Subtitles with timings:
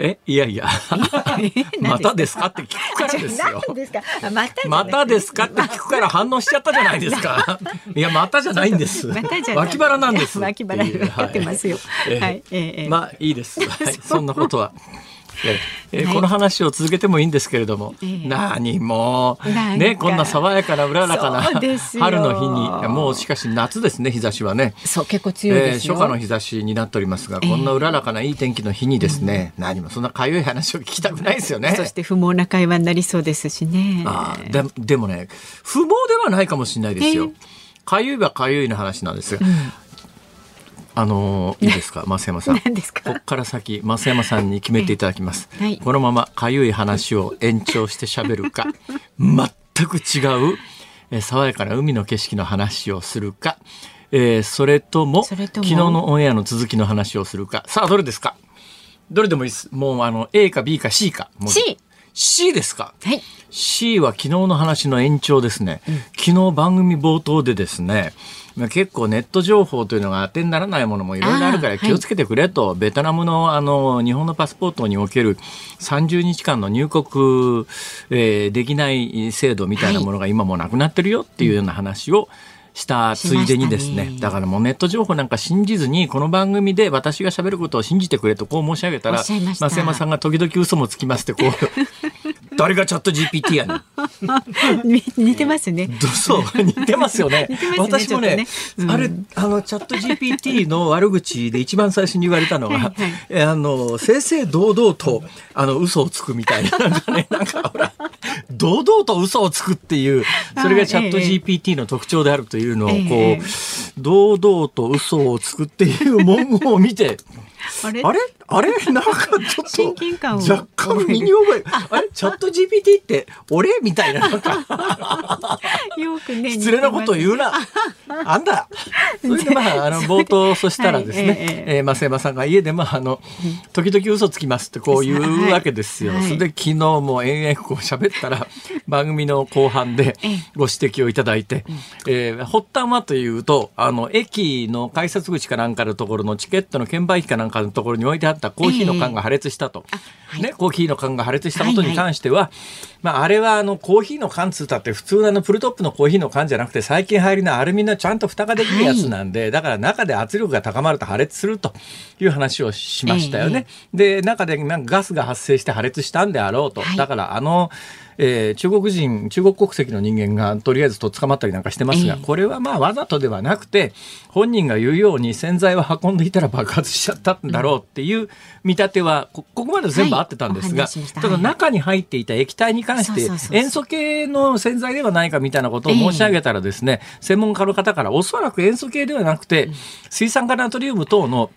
[0.00, 0.66] えいやいや
[1.82, 2.46] またですか？
[2.46, 3.62] って聞くからですよ。
[4.30, 5.44] またまたですか？
[5.46, 7.58] って聞くから反応しちゃったじゃないですか。
[7.94, 9.08] いやまたじゃないんです。
[9.56, 10.38] 脇腹なんです。
[10.38, 11.78] 脇腹分かってますよ。
[12.20, 12.42] はい。
[12.52, 13.60] えー、まあいいです。
[13.60, 13.94] はい。
[14.00, 14.72] そんなことは。
[15.92, 19.38] えー、はい、この話を続けてもいいんですけれども、えー、何も。
[19.76, 21.42] ねこんな爽やかなうららかな。
[21.98, 22.88] 春の日に。
[22.88, 24.74] もうしかし夏ですね日差しはね。
[24.84, 31.74] そう結構強いですよ、えー、初夏の日差しになっておりますが、こんなうららかないい天気の日にですね、うん、何もそんなかゆい話を聞きたくないですよね。
[31.76, 34.04] そして不毛な会話になりそうですしね。
[34.06, 35.28] あででもね
[35.62, 37.30] 不毛ではないかもしれないですよ、
[37.84, 39.72] かゆいはかゆいの話なんですが、うん
[41.00, 42.02] あのいいですか？
[42.08, 42.58] 増山さん。
[42.58, 42.62] こ
[43.04, 48.66] こから先増山さんに決めていただきます、はい、このままかゆい話を延長して喋るか
[49.16, 50.58] 全く違う、
[51.12, 53.58] え爽やかな海の景色の話をするか、
[54.10, 57.62] えー、それとも昨日のオンエアの続きの話をするか。
[57.68, 58.34] さあどれですか？
[59.12, 59.68] どれでもいいです。
[59.70, 61.30] もうあの A か B か C か。
[61.46, 61.78] C
[62.12, 68.12] C ですか、はい、C は昨日の話の延長ですね、うん、昨日番組冒頭でですね
[68.66, 75.36] 結構ネット情報というのが当てにならないものもいろいろあるから気をつけてくれと、はい、ベトナムのあの日本のパスポートにおける
[75.80, 77.66] 30日間の入国、
[78.10, 82.28] えー、できない制度みたいなものが今もなくなってるよっていうような話を、
[82.78, 91.52] したついでにですね、ね、だからもうネット情報なんか信じずにこの番組で私がしゃべることを信じてくれとこう申し上げたら増山さんが時々嘘もつきますってこう
[92.58, 93.82] 誰がチャット GPT やねん。
[95.16, 95.88] 似てますね。
[96.12, 97.46] そう、似てますよね。
[97.48, 98.46] ね私もね、ね。
[98.78, 102.94] うん、あれ、あの、チャット GPT の悪口で一番最初に言われたのが、は
[103.30, 105.22] いはい、あの、正々堂々と、
[105.54, 107.92] あの、嘘をつくみたいな、 なんかね、なんかほら、
[108.50, 110.24] 堂々と嘘をつくっていう、
[110.60, 117.18] それがチャット GPT の特徴であるというのを、こう、堂々と嘘をつくっていう文言を見て、
[117.84, 118.02] あれ？
[118.02, 118.72] あれ？
[118.92, 119.14] なんか
[119.48, 122.08] ちょっと若干身に覚えあれ？
[122.12, 123.70] チャット GPT って俺？
[123.82, 125.58] みたいななんか。
[125.96, 127.52] よくね失礼なこと言うな。
[128.24, 128.68] あんだ
[129.22, 133.20] それでまああの冒頭そしたらですね、は い、えええー、増山さんが家でまああの
[133.72, 138.46] 時々嘘つきますってこう言うわけですよ、はい、それで昨日も延々こう喋ったら
[138.86, 140.16] 番組の後半で
[140.56, 141.64] ご指摘をいただいて、
[142.06, 149.84] えー、発端はというとあの駅の改札口かなんかのところのチケットの券売機かなんかのところに置いてあったコーヒーの缶が破裂したと、
[150.34, 152.52] えー、ね、コーヒーの缶が破裂したことに関しては、はいはい、
[153.02, 161.72] まあ、あれはあのコーヒーの缶つったって普通のあのプルトップのコーヒーの缶じゃなくて最近入りのアルミのちゃんと蓋ができるやつなんで、はい、だから中で圧力が高まると破裂すると
[162.20, 163.66] いう話をしましたよね。
[163.94, 167.70] えー、で中でなんかガスが発生して破裂したんであろうと、だからあの
[168.18, 173.92] えー、中国人中国国籍の人間がとりあえずと捕まったりなんかしてますが、これはまあわざとではなくて
[174.28, 178.28] 本人が言うように洗剤を運んでいたら爆発しちゃったんだろうっていう
[178.64, 189.70] 見立てはここまで全部合ってたんですが、はい、ただ中に入っていた液体に関して塩素系の洗剤ではないかみたいなことを申し上げたらですね、専門家の方からおそらく塩素系ではなくて
[190.10, 191.50] 水酸化ナトリウム等の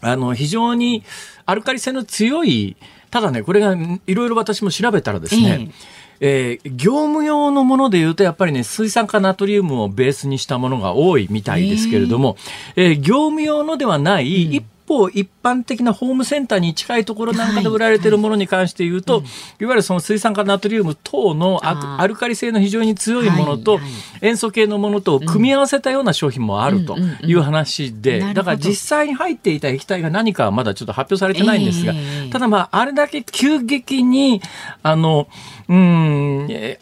[0.00, 1.04] あの非常に
[1.46, 2.76] アルカリ性の強い
[3.12, 5.70] ただね、これがいろいろ私も調べたらですね、
[6.18, 12.38] えー、業務用のものでいうと、やっぱりね、水酸化ナトリウムをベースにしたものが多いみたいですけれども、
[12.74, 19.22] えー、業務用のではない、一方一般的なホームセンターに近いところなんかで売られているものに関して言うと、はい。
[19.22, 19.30] はい、
[19.60, 23.80] いわゆるその水酸化ナトリウム等のアルカリ性の非常に強いものと、
[24.20, 34.42] 塩素系のものと組み合わせたような商品もあるという話で、だから実際に入っていた液体が何かはまだちょっと発表されてないんですが、えー、ただまああれだけ急激に
[34.82, 35.28] あの
[35.72, 36.12] うん。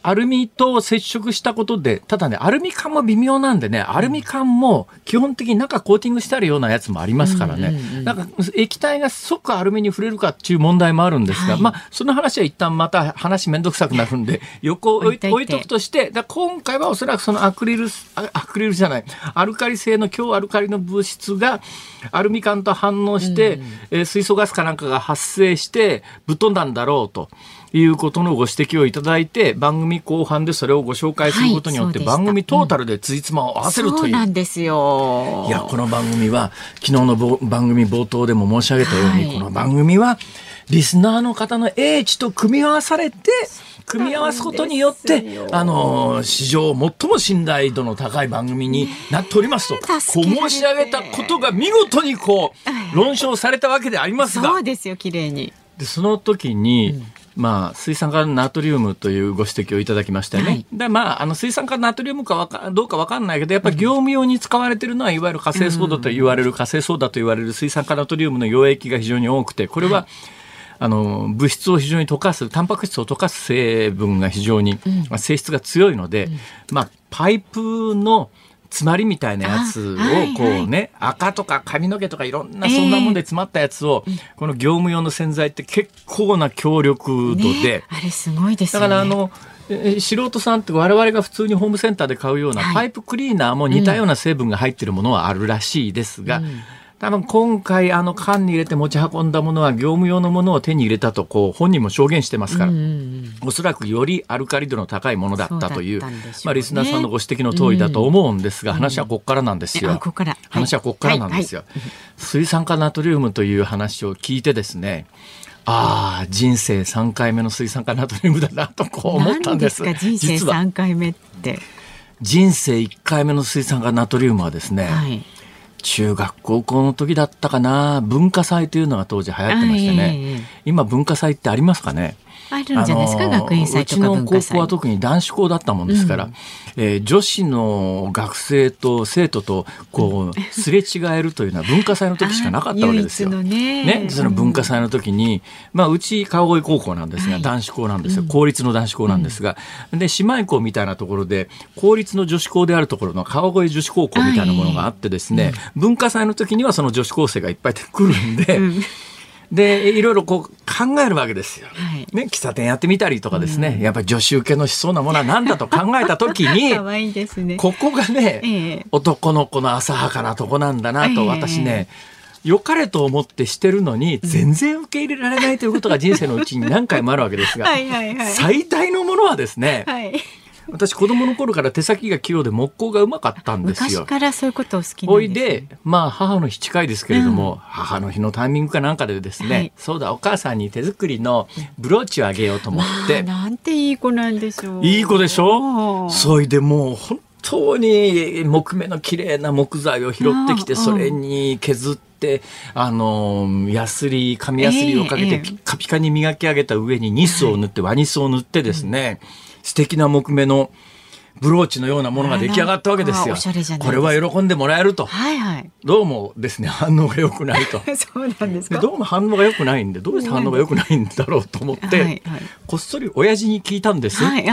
[0.02, 19.04] アルミと接触したことでただねアルミ缶も微妙なんでねアルミ缶も基本的に中コーティングしてあるようなやつもありますからね、うんうんうん、なんか液体が即アルミに触れるかっていう問題もあるんですが、はい、まあその話は一旦また話めんどくさくなるんで横置い置いとくとしてだ今回はおそらくそのアクリルアクリルじゃない。
[19.34, 21.60] アルカリ性の強アルカリの物質が
[22.10, 27.28] アルミ缶と反応して、うんうん、えー、水素ガスかなんかが発生してぶっ飛んだんだろうと。
[27.72, 34.00] いうことのご指摘をいただいて番組後半でそれをご紹介することによって、番組トータルでついつまを合わせるという。
[34.00, 35.46] そうなんですよ。
[35.48, 40.18] いやこの番組は昨日の番組冒頭でも申し上げたように、この番組は
[40.68, 43.30] リスナーの方の英知と組み合わされて
[43.86, 52.54] 組み合わすことによって、あの、史上最も信頼度の高い番組になっておりますと、こう申し上げたことが見事にこ
[52.94, 54.50] う、論証されたわけでありますが。
[54.50, 55.52] そうですよ、綺麗に。
[55.76, 57.06] で、その時に、うん
[57.36, 60.50] まあ、水酸化ナトリウムというご指摘をいただきましたよね。
[60.50, 70.06] はい、でまあ、あの水酸化ナトリウムかわかどうかわかんないけど、やっぱり業務用に使われてるのは、いわゆる火星ソーダと言われる、火星ソーダと言われる水酸化ナトリウムの溶液が非常に多くて、これは、はい。
[70.82, 74.78] あの物質を非常に溶かすタンパク質を溶かす成分が非常に、
[75.10, 76.38] うん、性質が強いので、うん、
[76.72, 78.30] まあ、パイプの
[78.70, 79.96] 詰まりみたいなやつを
[80.36, 89.30] こうね、赤とか髪の毛とかいろんなそんなもんで詰まったやつを、えー、この業務用の洗剤って結構な強力度で、ね、あれすごいです、ね、だからあの
[89.98, 96.62] 素人さんって我々が普通にホームセンターで買うようなパイプクリーナーも似たような成分が入ってるものはあるらしいですが、うん
[97.00, 106.12] 多分今回あの缶に入れて持ち運んだものは業務用のものを手に入れたとこう本人も証言してますから、うんうん、おそらくよりアルカリ度の高いものだったという、ね、
[106.44, 109.98] まあ、リスナーさんのご指摘の通りだと思うんですが、うん、話はここからなんですよ。
[109.98, 115.06] ここ話はここからなんですよ、はいはい、水酸化ナトリウムという話を聞いてですね
[115.64, 119.82] ああ人生3回目の水酸化ナトリウムだなとこう思ったんです。
[119.82, 121.60] です人生3回目って。
[122.20, 125.24] 人生1回目の水酸化ナトリウムはですね、はい
[125.82, 128.00] 中学高校の時だったかな。
[128.02, 132.16] 文化祭というのが当時流行ってましてね、今文化祭ってありますかね？
[132.50, 133.28] あるんじゃないですか？
[133.28, 134.40] 学園祭とか文化祭。
[134.40, 136.32] うちの高校は特に男子校だったもんですから、うん、
[136.76, 143.30] えー、女子の学生と生徒とこうすれ違えるというのは文化祭の時しかなかったわけですよ。
[143.30, 143.84] ね。
[143.84, 145.42] ねその文化祭の時に、
[145.72, 148.24] まあ、うち川越高校なんですが、男子校なんですよ。
[148.28, 149.56] 公立の男子校なんですが、
[149.92, 158.58] うん、で姉妹校みたいなところで公立の女子校であるところの川越女子高校みたいなものがあってですね、文化祭の時にはその女子高生がいっぱい来るんで。
[159.52, 167.56] でいろいろこう考えるわけですよ、はい、ね、喫茶店やってみたりとかですね、うん、やっぱり女子受けのしそうなものは何だと考えた時に 可愛いですね。
[167.56, 171.88] ここがね、えー、男の子の浅はかなとこなんだなと私ね、
[172.44, 180.12] えー、良かれと思ってしてるのに全然受け入れられないということが人生のうちに何回もあるわけですが はいはい、最大のものはですね、はい
[180.72, 184.00] 私子供の頃から手先が器用で木工がうまかったんですよ。
[184.00, 193.22] 昔からそういうことを好きおいで、まあ母の日近いですけれども、うん、母の日のタイミングかなんかでですね、はい、そうだお母さんに手作りのブローチをあげようと思って。
[193.22, 194.86] なんていい子なんでしょう。
[194.86, 196.08] いい子でしょ？
[196.10, 202.10] そいでもう本当に木目の綺麗な木材を拾ってきてそれに削って。
[202.74, 209.20] あのヤスリ紙ヤスリをかけてピカピカに磨き上げた上にニスを塗って、ワニスを塗ってですね、
[209.62, 210.70] 素敵な木目の
[211.40, 213.34] ブローチのようなものが出来上がったわけですよ。
[213.78, 215.06] これは喜んでもらえると。
[215.06, 215.70] はいはい。
[215.84, 217.80] どうもですね、反応が良くないと。
[217.96, 218.78] そうなんですか？
[218.80, 222.22] どうも反応が良くないんで、どうして反応が良くないんだろうと思って、はいはい、
[222.66, 224.22] こっそり親父に聞いたんです。
[224.22, 224.44] はい、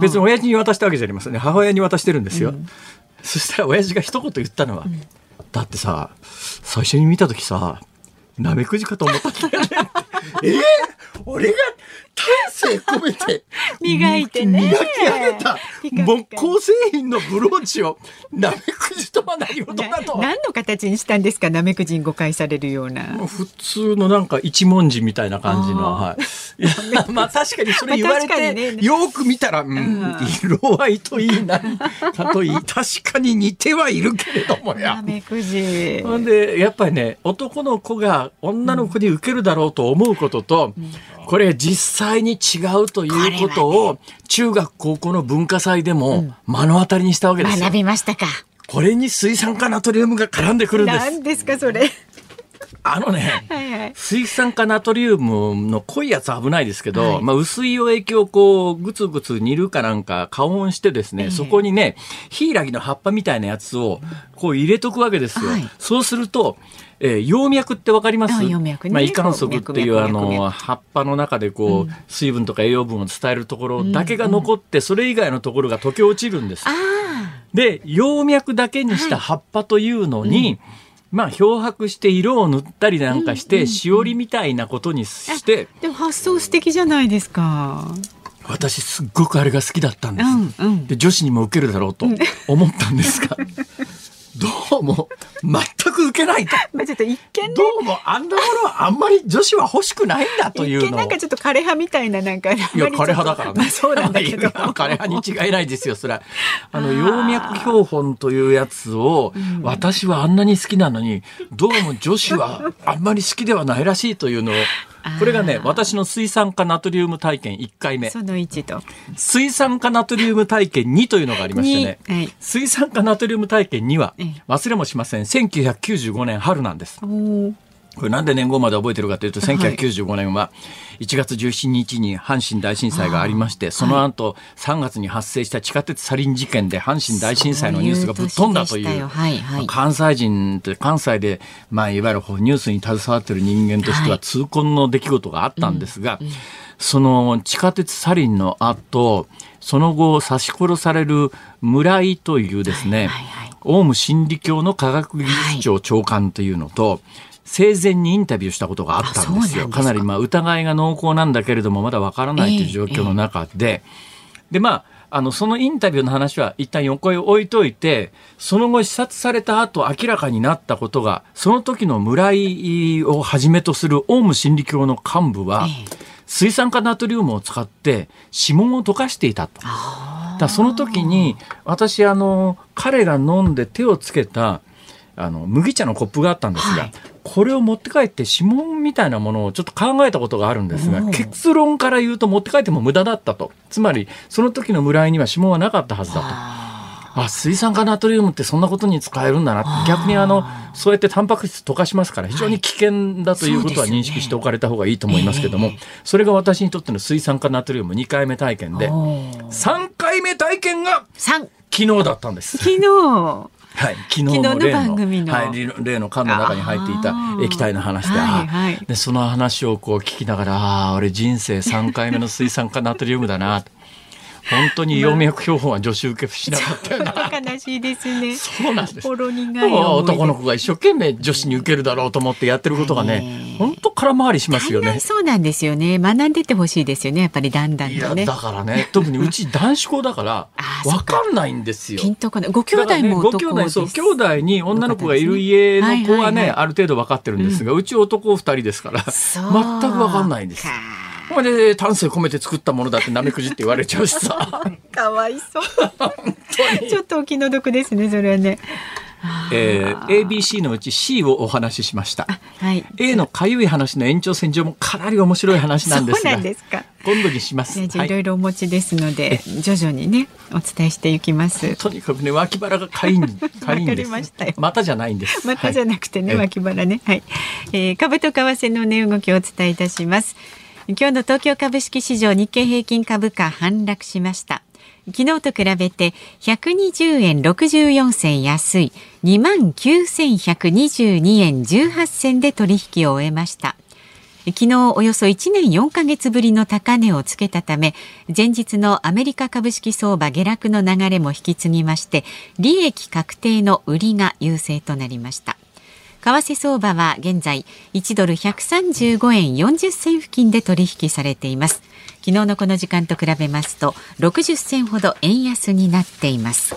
[0.00, 1.38] 別に親父に渡したわけじゃありませんね。
[1.38, 2.50] 母親に渡してるんですよ。
[2.50, 2.66] うん、
[3.22, 5.00] そしたら親父が一言言ったのは、うん、
[5.52, 7.80] だってさ、最初に見た時さ、
[8.38, 9.68] なめくじかと思ったんだよね。
[10.44, 10.60] えー、
[11.24, 11.54] 俺が
[12.16, 13.44] 丹精込めて
[13.80, 14.62] 磨いてね。
[14.62, 15.58] 磨き上げた
[15.92, 17.98] 木工製品のブローチを
[18.32, 20.18] なめくじとは何事だと。
[20.18, 23.04] 何の形にしたんですかなめくじに誤解されるような。
[23.26, 26.16] 普通のなんか一文字みたいな感じのは
[26.58, 26.64] い。
[27.12, 31.60] まあ確かにそれ言われて、ね、よく見たら、うん、色合いといいな
[32.14, 32.54] かといい。
[32.64, 34.96] 確かに似てはいるけれどもや。
[34.96, 40.90] なめくじほんでやっぱりね男の子が女の子に受けるだろうと思うことと、うん
[41.26, 48.26] これ実際に違うということを中学高校の文化祭でも目の当たりにしたわけです学びましたか。
[48.68, 50.98] これに水酸化ナトリウムが絡んでくるんです。
[50.98, 51.90] 何ですかそれ。
[52.88, 61.96] あのね、 はいはい、水酸化ナトリウムの濃いやつ危ないですけど、はい、まあ薄い溶液をこう、ぐつぐつ煮るかなんか加温してですね、えー、そこにね、
[62.30, 64.00] ヒイラギの葉っぱみたいなやつを
[64.36, 65.50] こう入れとくわけですよ。
[65.50, 66.56] はい、そうすると、
[67.00, 68.44] えー、葉脈ってわかります？
[68.44, 76.64] 葉脈、ね、まあ、イカンソクっていうあの葉っぱの中でこう、うん、水分とか栄養分を伝えるところだけが残って、それ以外のところが溶け落ちるんです。
[77.52, 80.58] で葉脈だけにした葉っぱというのに、はいうん
[81.16, 87.90] まあ漂白して色を塗ったりなんかして、しおりみたいなことにして、でも発想素敵じゃないですか。
[88.44, 92.06] 私すっごくあれが好きだったんです、うんうん、で女子にも受けるだろうと
[92.46, 93.36] 思ったんですが
[94.38, 95.08] どうも
[95.42, 96.56] 全く受けないと。
[96.72, 104.48] まあちょっと一見、ね、どうもあんなものはあんまり女子は欲しくないんだというのなんかちょっと枯葉みたいななんかいや枯葉だからね、まあ、そうなんだけど。
[104.76, 106.22] 枯葉に違いないですよそれは。
[106.72, 114.54] あの葉脈標本というやつを、私はあんなに好きなのにどうも女子はあんまり好きではないらしいというのを
[115.18, 118.10] これがね、私の水酸化ナトリウム体験1回目。
[118.10, 118.82] その1と。
[119.16, 121.98] 水酸化ナトリウム体験2というのがありましてね。
[122.06, 124.14] はい、水酸化ナトリウム体験2は、
[124.48, 125.22] 忘れもしません。
[125.22, 127.00] 1995年春なんです。
[127.96, 130.50] これなんで年号まで覚えてるかというと、1995年は
[131.00, 139.08] 1月17日に阪神大震災がありまして、その後3月に発生した地下鉄サリン事件で阪神大震災のニュースがぶっ飛んだという、
[139.66, 146.18] 関西人って関西で、まあ、いわゆるニュースに携わっている人間としては痛恨の出来事があったんですが、
[146.78, 149.26] その地下鉄サリンの後、
[149.60, 153.08] その後刺し殺される村井というですね、
[153.62, 157.00] オウム真理教の科学技術庁長官というのと、
[157.46, 159.68] 生前にインタビューしたことがあったんですよ。
[159.68, 159.82] か。
[159.82, 179.62] なりまあ疑いが濃厚なんだけれども、まだわからないという状況の中で、えー、で、まあ、あの、そのインタビューの話は一旦横へ置いといて、その後視察された後明らかになったことが、その時の村井をはじめとするオウム真理教の幹部は、えー、水酸化ナトリウムを使って指紋を溶かしていたと。
[180.38, 184.60] だその時に、私、あの、彼が飲んで手をつけた、
[185.18, 186.92] あの麦茶のコップがあったんですが、はい、
[187.26, 193.52] これを持って帰って指紋みたいなものをちょっと考えたことがあるんですが結論から言うと持って帰っても無駄だったと。
[193.68, 196.26] つまりその時の村井には指紋はなかったはずだと。
[197.18, 199.84] あ水酸化ナトリウムってそんなことに使えるんだな。
[199.88, 205.70] 逆にあのそうやってタンパク質溶かしますから非常に危険だということは認識しておかれた方がいいと思いますけども、
[206.04, 212.58] それが私にとっての水酸化ナトリウム2回目体験で3回目体験が昨日だったんです。
[212.58, 212.82] 昨日
[213.76, 214.96] はい、昨日の例の
[215.32, 217.14] はい、例の缶の中に入っていた
[217.44, 223.64] 液体の話で,、はいはい、でその話をこう聞きながらああ俺人生3回目の水酸化ナトリウムだな
[224.50, 227.30] 本当に葉脈標本は女子受けしなかったよな。
[227.52, 228.36] 悲しいですね。
[228.36, 229.08] そうなんです。
[229.08, 235.00] 男の子が一生懸命女子に受けるだろうと思ってやってることがね、本当空回りしますよね。
[235.00, 235.98] そうなんですよね。
[235.98, 237.22] 学んでってほしいですよね。
[237.22, 238.24] やっぱりだんだんとね。
[238.24, 240.48] だからね、特にうち男子校だから、
[240.86, 242.00] わかんないんですよ。
[242.00, 242.52] ピンとこない。
[242.52, 250.66] ご兄弟も男です、ね、兄弟に女の子がいる家の子はね、ある程度分かってるんですが、うち男二人ですから、全く分かんないんです。
[251.32, 254.62] これで丹精込めて作ったものだってなめくじって言われちゃうしさ。
[254.92, 256.88] かわいそう。
[256.88, 258.58] ちょっとお気の毒ですね、それはね。
[259.52, 262.26] えー、ABC のうち C をお話ししました、
[262.58, 266.84] はい、A のかゆい話の延長線上もかなり面白い話なんですがそうなんですか。
[267.04, 267.88] 今度にします、い。
[267.88, 271.76] ろいろお持ちですので、徐々にねお伝えしていきます。
[271.76, 273.20] とにかくね脇腹がかゆい
[273.64, 274.10] かゆいんです。
[274.10, 274.18] ま
[274.56, 275.46] またじゃないんです。
[275.46, 277.00] またじゃなくてね、はい、脇腹ね。
[277.04, 277.22] はい、
[277.72, 280.36] えー、株と為替の値動きをお伝えいたします
[280.88, 284.62] 今日の東京株式市場日経平均株価反落しました。
[285.06, 288.92] 昨日と比べて120円64銭安い。
[289.24, 293.74] 2万9122円18銭で取引を終えました。
[294.44, 297.96] 昨日およそ1年4ヶ月ぶりの高値をつけたため
[298.34, 302.22] 前日のアメリカ株式相場下落の流れも引き継ぎまして
[302.60, 305.56] 利益確定の売りが優勢となりました。
[306.26, 307.64] 為替相場は現在
[307.94, 311.82] 1ドル135円40銭付近で取引されています
[312.20, 316.74] 昨日のこの時間と比べますと60銭ほど円安になっています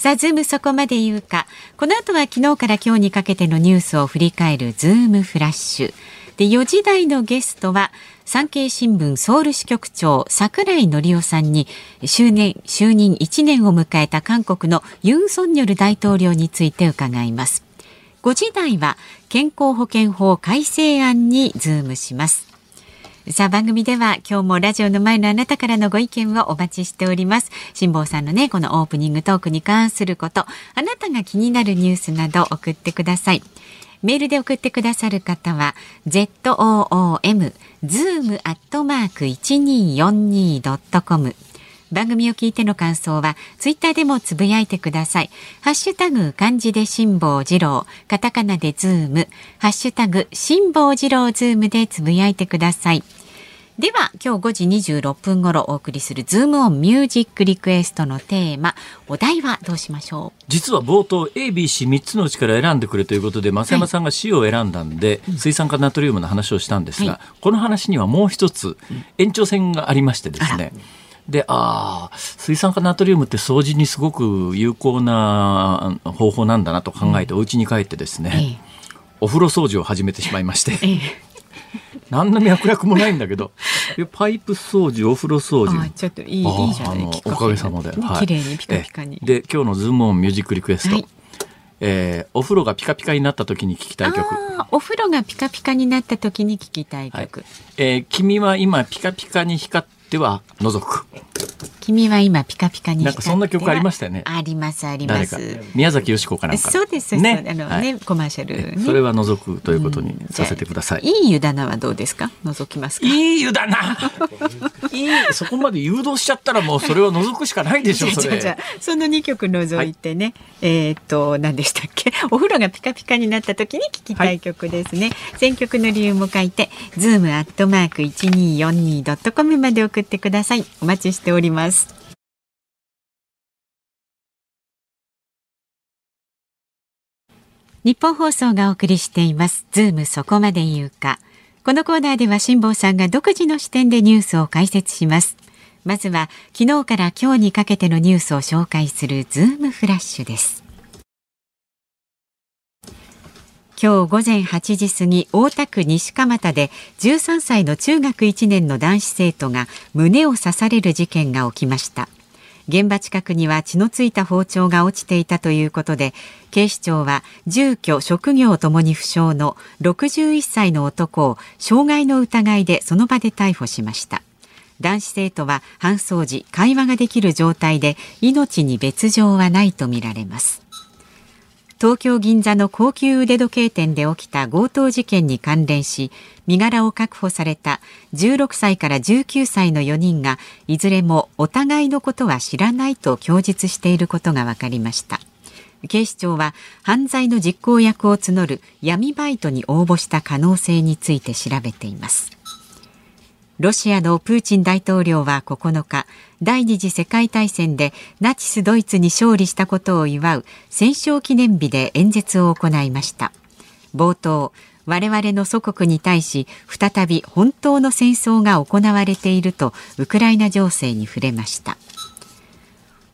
[0.00, 1.46] さあ、ズームそこまで言うか。
[1.76, 5.94] この後は昨日から今日にかけてのニュースを振り返るズームフラッシュ。
[6.38, 7.92] で、4時台のゲストは、
[8.24, 11.66] 産経新聞ソウル支局長桜井紀雄さんに
[12.00, 17.69] 就任就任1年を迎えた韓国のユン・ソンニョル大統領について伺います。
[18.22, 18.98] 5時台は
[19.28, 22.50] 健康保険法改正案にズームします。
[23.30, 27.50] さあ番組では今日もラジオの前のあなたからのご意見をお待ちしております。
[27.74, 33.42] 辛坊さんのねこのオープニングトークに関することあなたが気になるニュースなど送ってください。
[34.02, 35.74] メールで送ってくださる方は
[36.06, 37.52] zoom
[37.84, 41.34] zoom アットマーク 1242.com
[41.92, 45.30] 番組を聞いての感想はツイッターでもつぶやいてください。
[45.60, 49.28] ハッシュタグ漢字で辛坊治郎、カタカナでズーム、
[49.58, 53.02] ハッシュタグ辛坊治郎ズームでつぶやいてください。
[53.78, 58.74] では今日5時26分頃お送りするズームオンミュージックリクエストのテーマ
[59.08, 60.42] お題はどうしましょう？
[60.48, 68.76] 実は冒頭 ABC3 つのうちから選んでくれということで増山さんが C を選んだんで、はい、水酸化ナトリウムの話をしたんですが、はい、この話にはもう一つ
[69.16, 70.74] 延長線がありましてですね、
[71.30, 78.60] で、ああ、水酸化ナトリウムって掃除にすごく有効な方法なんだなと考えて、お家に帰ってですね、
[79.20, 80.78] お風呂掃除を始めてしまいまして、
[82.10, 83.52] 何の脈絡もないんだけど、
[84.10, 85.88] パイプ掃除、お風呂掃除。
[85.90, 87.92] ちょっといい、いいじゃないおかげさまで。
[88.18, 89.20] 綺麗にピカピカに。
[89.22, 90.96] で、今日のズームオンミュージックリクエスト。
[90.96, 91.06] はい。
[91.82, 94.26] えー、お風呂がピカピカになった時に聞きたい曲。
[94.70, 101.06] お風呂がピカピカになった時に聞きたい曲、はい、えー、君は今ピカピカに光っでは除く。
[101.90, 104.22] 君は今ピカピカになんかそんな曲ありましたよね。
[104.24, 105.58] ありますあります。
[105.74, 107.44] 宮崎美子かなんかそうですね。
[107.48, 112.30] あのね、はい、コマーシャル、ね、それは除くということにさせてください、いい湯だなはどうですか？
[112.44, 113.76] 除きますいい湯だな
[114.92, 118.40] いいそこまで誘導しちゃったらもうそれは除くしかないでしょそれ。
[118.40, 122.12] じゃその二曲除いてね、はい、えっと何でしたっけ？
[122.30, 130.64] お風呂がピカピカになった時に聞きたい曲ですね、はい、選曲の理由も書いてズームアットマーク一二四二ドットコムまで送ってください。
[130.80, 131.79] お待ちしております
[137.82, 139.64] ニッポン放送がお送りしています。
[139.72, 141.18] ズームそこまで言うか。
[141.64, 145.38] このコーナーでは辛坊さんが独自の視点でニュースを解説します。
[145.84, 150.62] まずは昨日から今日にかけてのニュースを紹介するズームフラッシュです。
[153.82, 162.10] 今日午前8時過ぎ大田区西蒲田で13歳の中学1年の男子生徒が胸を刺される事件が起きました。
[162.68, 166.14] 現場近くには血のついた包丁が落ちていたということで
[166.50, 174.22] 警視庁は住居職業ともに不詳の61歳の男を傷害の疑いでその場で逮捕しました。
[174.80, 180.62] 男子生徒は搬送時会話ができる状態で命に別状はないとみられます。
[181.80, 186.10] 東京銀座の高級腕時計店で起きた強盗事件に関連し
[186.46, 187.80] 身柄を確保された
[188.12, 195.20] 16歳から19歳の4人がいずれもお互いのことは知らないと供述していることが分かりました。
[195.88, 202.39] 警視庁は犯罪の実行役を募る闇バイトに応募した可能性について調べています。
[203.60, 206.06] ロシアのプーチン大統領は9日
[206.42, 213.32] 第二次世界大戦でナチスドイツに勝利したことを祝う戦勝記念日で演説を行いました。
[213.94, 214.54] 冒頭
[214.86, 221.76] 我々の祖国に対し再び本当の戦争が行われているとウクライナ情勢に触れました。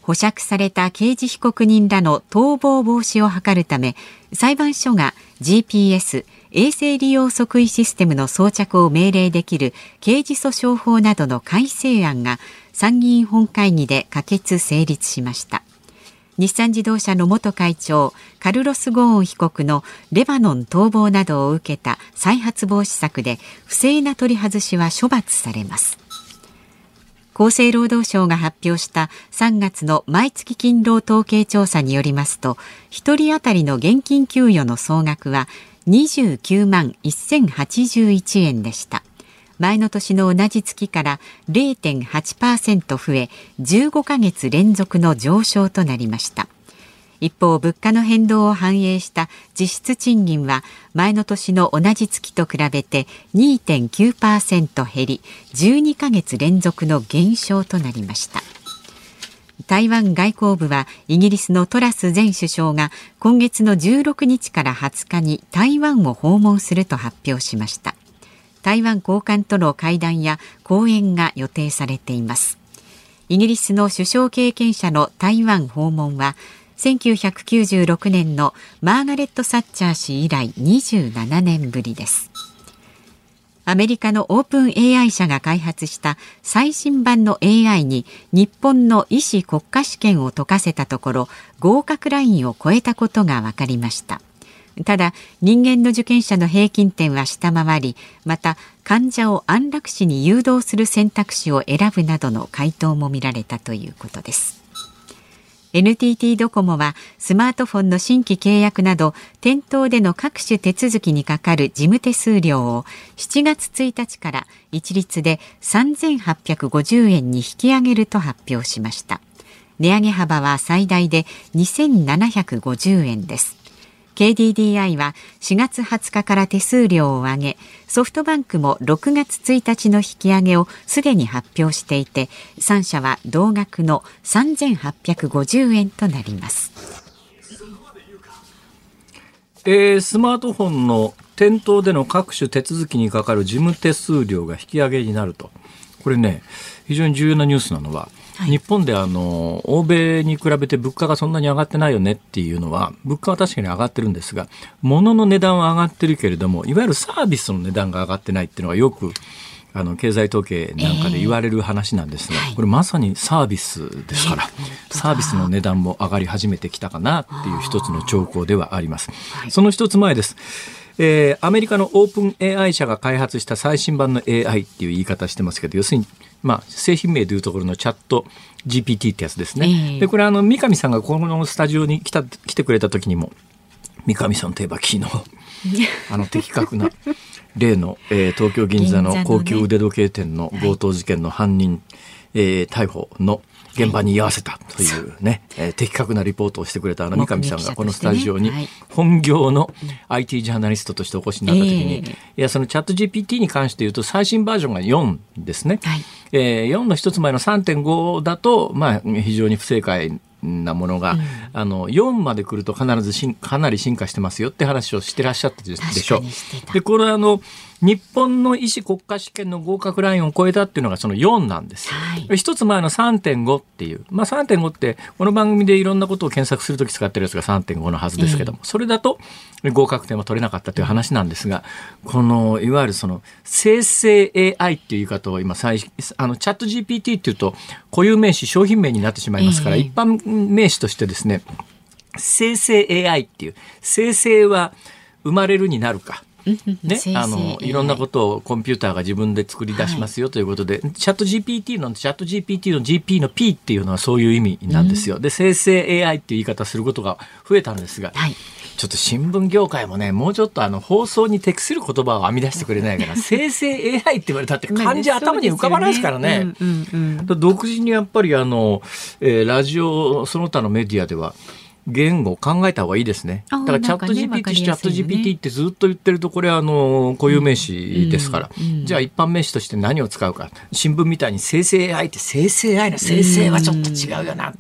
[0.02, 3.96] 保釈された刑事被告人らの逃亡防止を図るため
[4.32, 6.24] 裁判所が GPS
[6.58, 12.38] 衛星利用即位システムの装着を命令できる刑事訴訟法などの改正案が
[12.72, 15.62] 参議院本会議で可決成立しました。
[16.38, 25.98] 日産自動車の元会長カルロス・ゴーン被告のレバノン逃亡などを受けた再発防止策で不正な取り外しは処罰されます。
[27.34, 32.56] 厚生労働省が発表した3月の毎月勤労統計調査によりますと
[32.92, 35.46] 1人当たりの現金給与の総額は
[35.86, 39.02] 29万1081円でした。
[39.58, 41.20] 前の年の同じ月から
[41.50, 46.48] 0.8%増え15ヶ月連続の上昇となりました。
[47.20, 55.20] 一方物価の変動を反映した実質賃金は前の年の同じ月と比べて2.9%減り
[55.54, 58.42] 12ヶ月連続の減少となりました。
[59.66, 67.94] 台湾外交部はイギリスのトラス前首相が今月の16日から20日に台湾を訪問すると発表しました。
[68.62, 72.58] 台湾高官との会談や講演が予定されています。
[73.28, 76.36] イギリスの首相経験者の台湾訪問は
[76.76, 82.30] 1996年のマーガレット・サッチャー氏以来27年ぶりです。
[83.68, 94.20] アメリカのオープン AI 社が開発した最新版の AI に日本の医師国家試験を解かせたところ合格ラインを超えたことが分かりました。
[94.84, 104.65] ただ人間の受験者の平均点は下回りまた患者を安楽死に誘導する選択肢を選ぶなどの回答も見られたということです。
[105.76, 109.12] NTT ドコモはスマートフォンの新規契約など
[109.42, 112.84] 店頭での各種手続きにかかる事務手数料を
[113.16, 119.20] 7月1日から一律で3850円に引き上げると発表しました。
[119.78, 123.65] 値上げ幅は最大で2750円です。
[124.16, 136.72] KDDI は4月20日から手数料を上げソフトバンクも6月1日の引き上げをすでに発表していて3社は同額の3850円となります。
[139.66, 145.50] えー、スマートフォンの店頭での各種手続きにかかる事務手数料が引き上げになると。
[146.02, 146.42] これね
[146.86, 154.48] 非常に重要なニュースなのは、はい、日本であの欧米に比べて物価がそんなに上がってないよねっていうのは物価は確かに上がってるんですが
[154.82, 159.12] 物の値段は上がってるけれどもいわゆるサービスの値段が上がってないっていうのがよく
[159.72, 169.10] あの経済統計なんかで言われる話なんですが、えー、これまさにサービスですから、えー、サービスの値段も上がり始めてきたかなっていう一つの兆候ではあります。
[169.50, 170.36] その一つ前です。
[170.98, 176.06] えー、アメリカのオープン AI 社が開発した最新版の AI っていう言い方してますけど要するに
[176.42, 178.24] まあ、製品名でいうところのチャット
[178.66, 179.66] GPT ってやつですね。
[179.66, 183.32] えー、でこれあの三上さんがこのスタジオに来た来てくれた時にも
[184.06, 185.04] 三上さんといえば昨日
[186.10, 186.90] あの的確な
[187.56, 191.82] 例の、えー、東京銀座の高級腕時計店の強盗事件の犯人、
[192.34, 193.40] えー、逮捕の
[193.82, 198.50] 現場に居合わせたというね、えー、的確なリポートをしてくれたあの三上さんがこのスタジオに
[198.90, 199.72] 本業の
[200.08, 202.04] IT ジャーナリストとしてお越しになった時に、い
[202.36, 211.20] やそのチャット GPT に関して言うと最新バージョンが4ですね、はい、えー、4の一つ前の3.5だと、まあ、非常に不正解なものが、うん、
[211.52, 216.18] あの4まで来ると必ずしんかなり進化してますよって話をしてらっしゃったでしょ。
[216.18, 216.72] う。
[216.72, 217.40] でこれあの
[217.82, 221.92] 日本の医師国家試験の合格ラインを超えたっていうのがその4なんです。
[221.92, 229.18] はい、一つ前の3.5っていう、まあ、3.5ってこの番組でいろんなことを検索するとき使ってるやつが3.5のはずですけども、えー、それだと
[229.72, 231.64] 合格点は取れなかったという話なんですが、
[232.04, 235.78] このいわゆるその生成 AI っていう言い方を今最
[236.16, 237.54] あのチャット GPT っていうと
[237.90, 241.42] 固有名詞商品名になってしまいますから、えー、一般名詞としてですね
[242.16, 243.54] 生成 AI っていう。
[243.82, 244.72] 生成は
[245.24, 250.28] 生まれるになるかね、あのいろんなことをコンピューターが自分で作り出しますよ。
[250.28, 255.18] ということで、はい、チャット GPT のチャット GPT の GP の P っていうのはそういう意味なんですよ。
[255.18, 258.36] で生成 AI っていう言い方することが増えたんですが、はい、
[258.76, 266.46] ちょっと新聞業界もねもうちょっとあの放送に適する言葉を編み出してくれないから 生成 AI って言われたって漢字頭に浮かばないですからね。
[267.26, 268.82] 独自にやっぱりあの、
[269.20, 271.34] えー、ラジオその他のメディアでは
[271.86, 273.44] 言語を考えた方がいいですね。
[273.50, 278.50] だからチャット GPT、ね、チャット GPT ってずっと言ってるとこれはあの固有名詞ですから、
[278.84, 284.52] じゃあ一般名詞として何を使うか新聞みたいに生成 AI って生成 AI の生成はちょっと違うよな。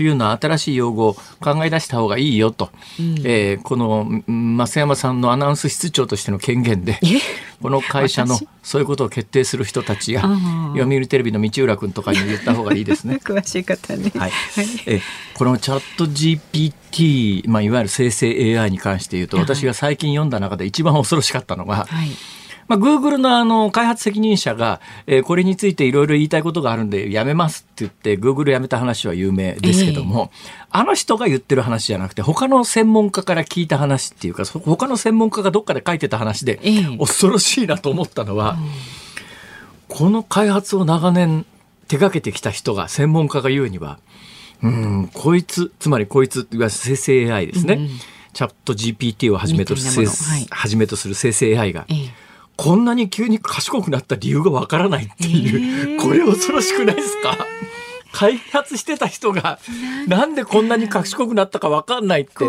[0.00, 6.98] というような新しい用語を考え出した方がいいよと、うん、えー、この増山さんのアナウンス室長としての権限で
[7.60, 13.20] この会社のそういうことを決定する人たちや読売テレビの道浦君とかに言った方がいいですね。
[13.22, 14.32] 詳しい方ね、はい、
[14.86, 15.02] え
[15.34, 22.08] このチャット GPT、まあ、いわゆる生成 AI に関して言うと私が最近読んだ中で一番恐ろしかったのが、はい
[22.70, 30.38] まあ、グーグルのあの開発責任者が、えー、これについていろいろ言いたいことがあるんでやめますって言ってグーグルやめた話は有名ですけども、えー、
[30.70, 38.56] あの人が言ってる話じゃなくて他の専門家から聞いた話っていうか他の専門家がどっかで書いてた話で、えー、恐ろしいなと思ったのは、
[39.88, 41.46] この開発を長年
[41.88, 43.98] 手掛けてきた人が専門家が言うには
[44.62, 47.74] うんこいつつまりこいついわゆる生成 AI ですね。
[47.74, 47.88] うん
[48.32, 52.10] チャット GPT をはじめとする、はい、はじめとする生成 AI が、ええ、
[52.62, 57.38] こんなに急に賢くなった理由がわからないっていう、えー、これ恐ろしくないですか？
[58.12, 59.58] 開発してた人が
[60.08, 62.44] なんでこんなに賢くなったかわかんないって。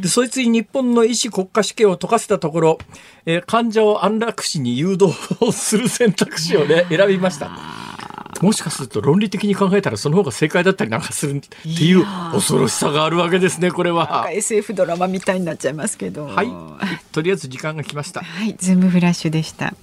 [0.00, 2.78] でそいつに日本の医師国家試験を解かせたところ、
[3.26, 5.12] えー、患者を安楽死に誘導
[5.50, 7.87] する選択肢をね選びました。
[8.40, 14.28] もしかすると論理的に考えたらその方が正解だったりなんかするっていう恐ろしさがあるわけですねこれは。
[14.30, 16.26] SF ドラマみたいになっちゃいますけど。
[16.26, 16.48] はい。
[17.12, 18.22] とりあえず時間が来ました。
[18.22, 18.54] はい。
[18.58, 19.74] ズームフラッシュでした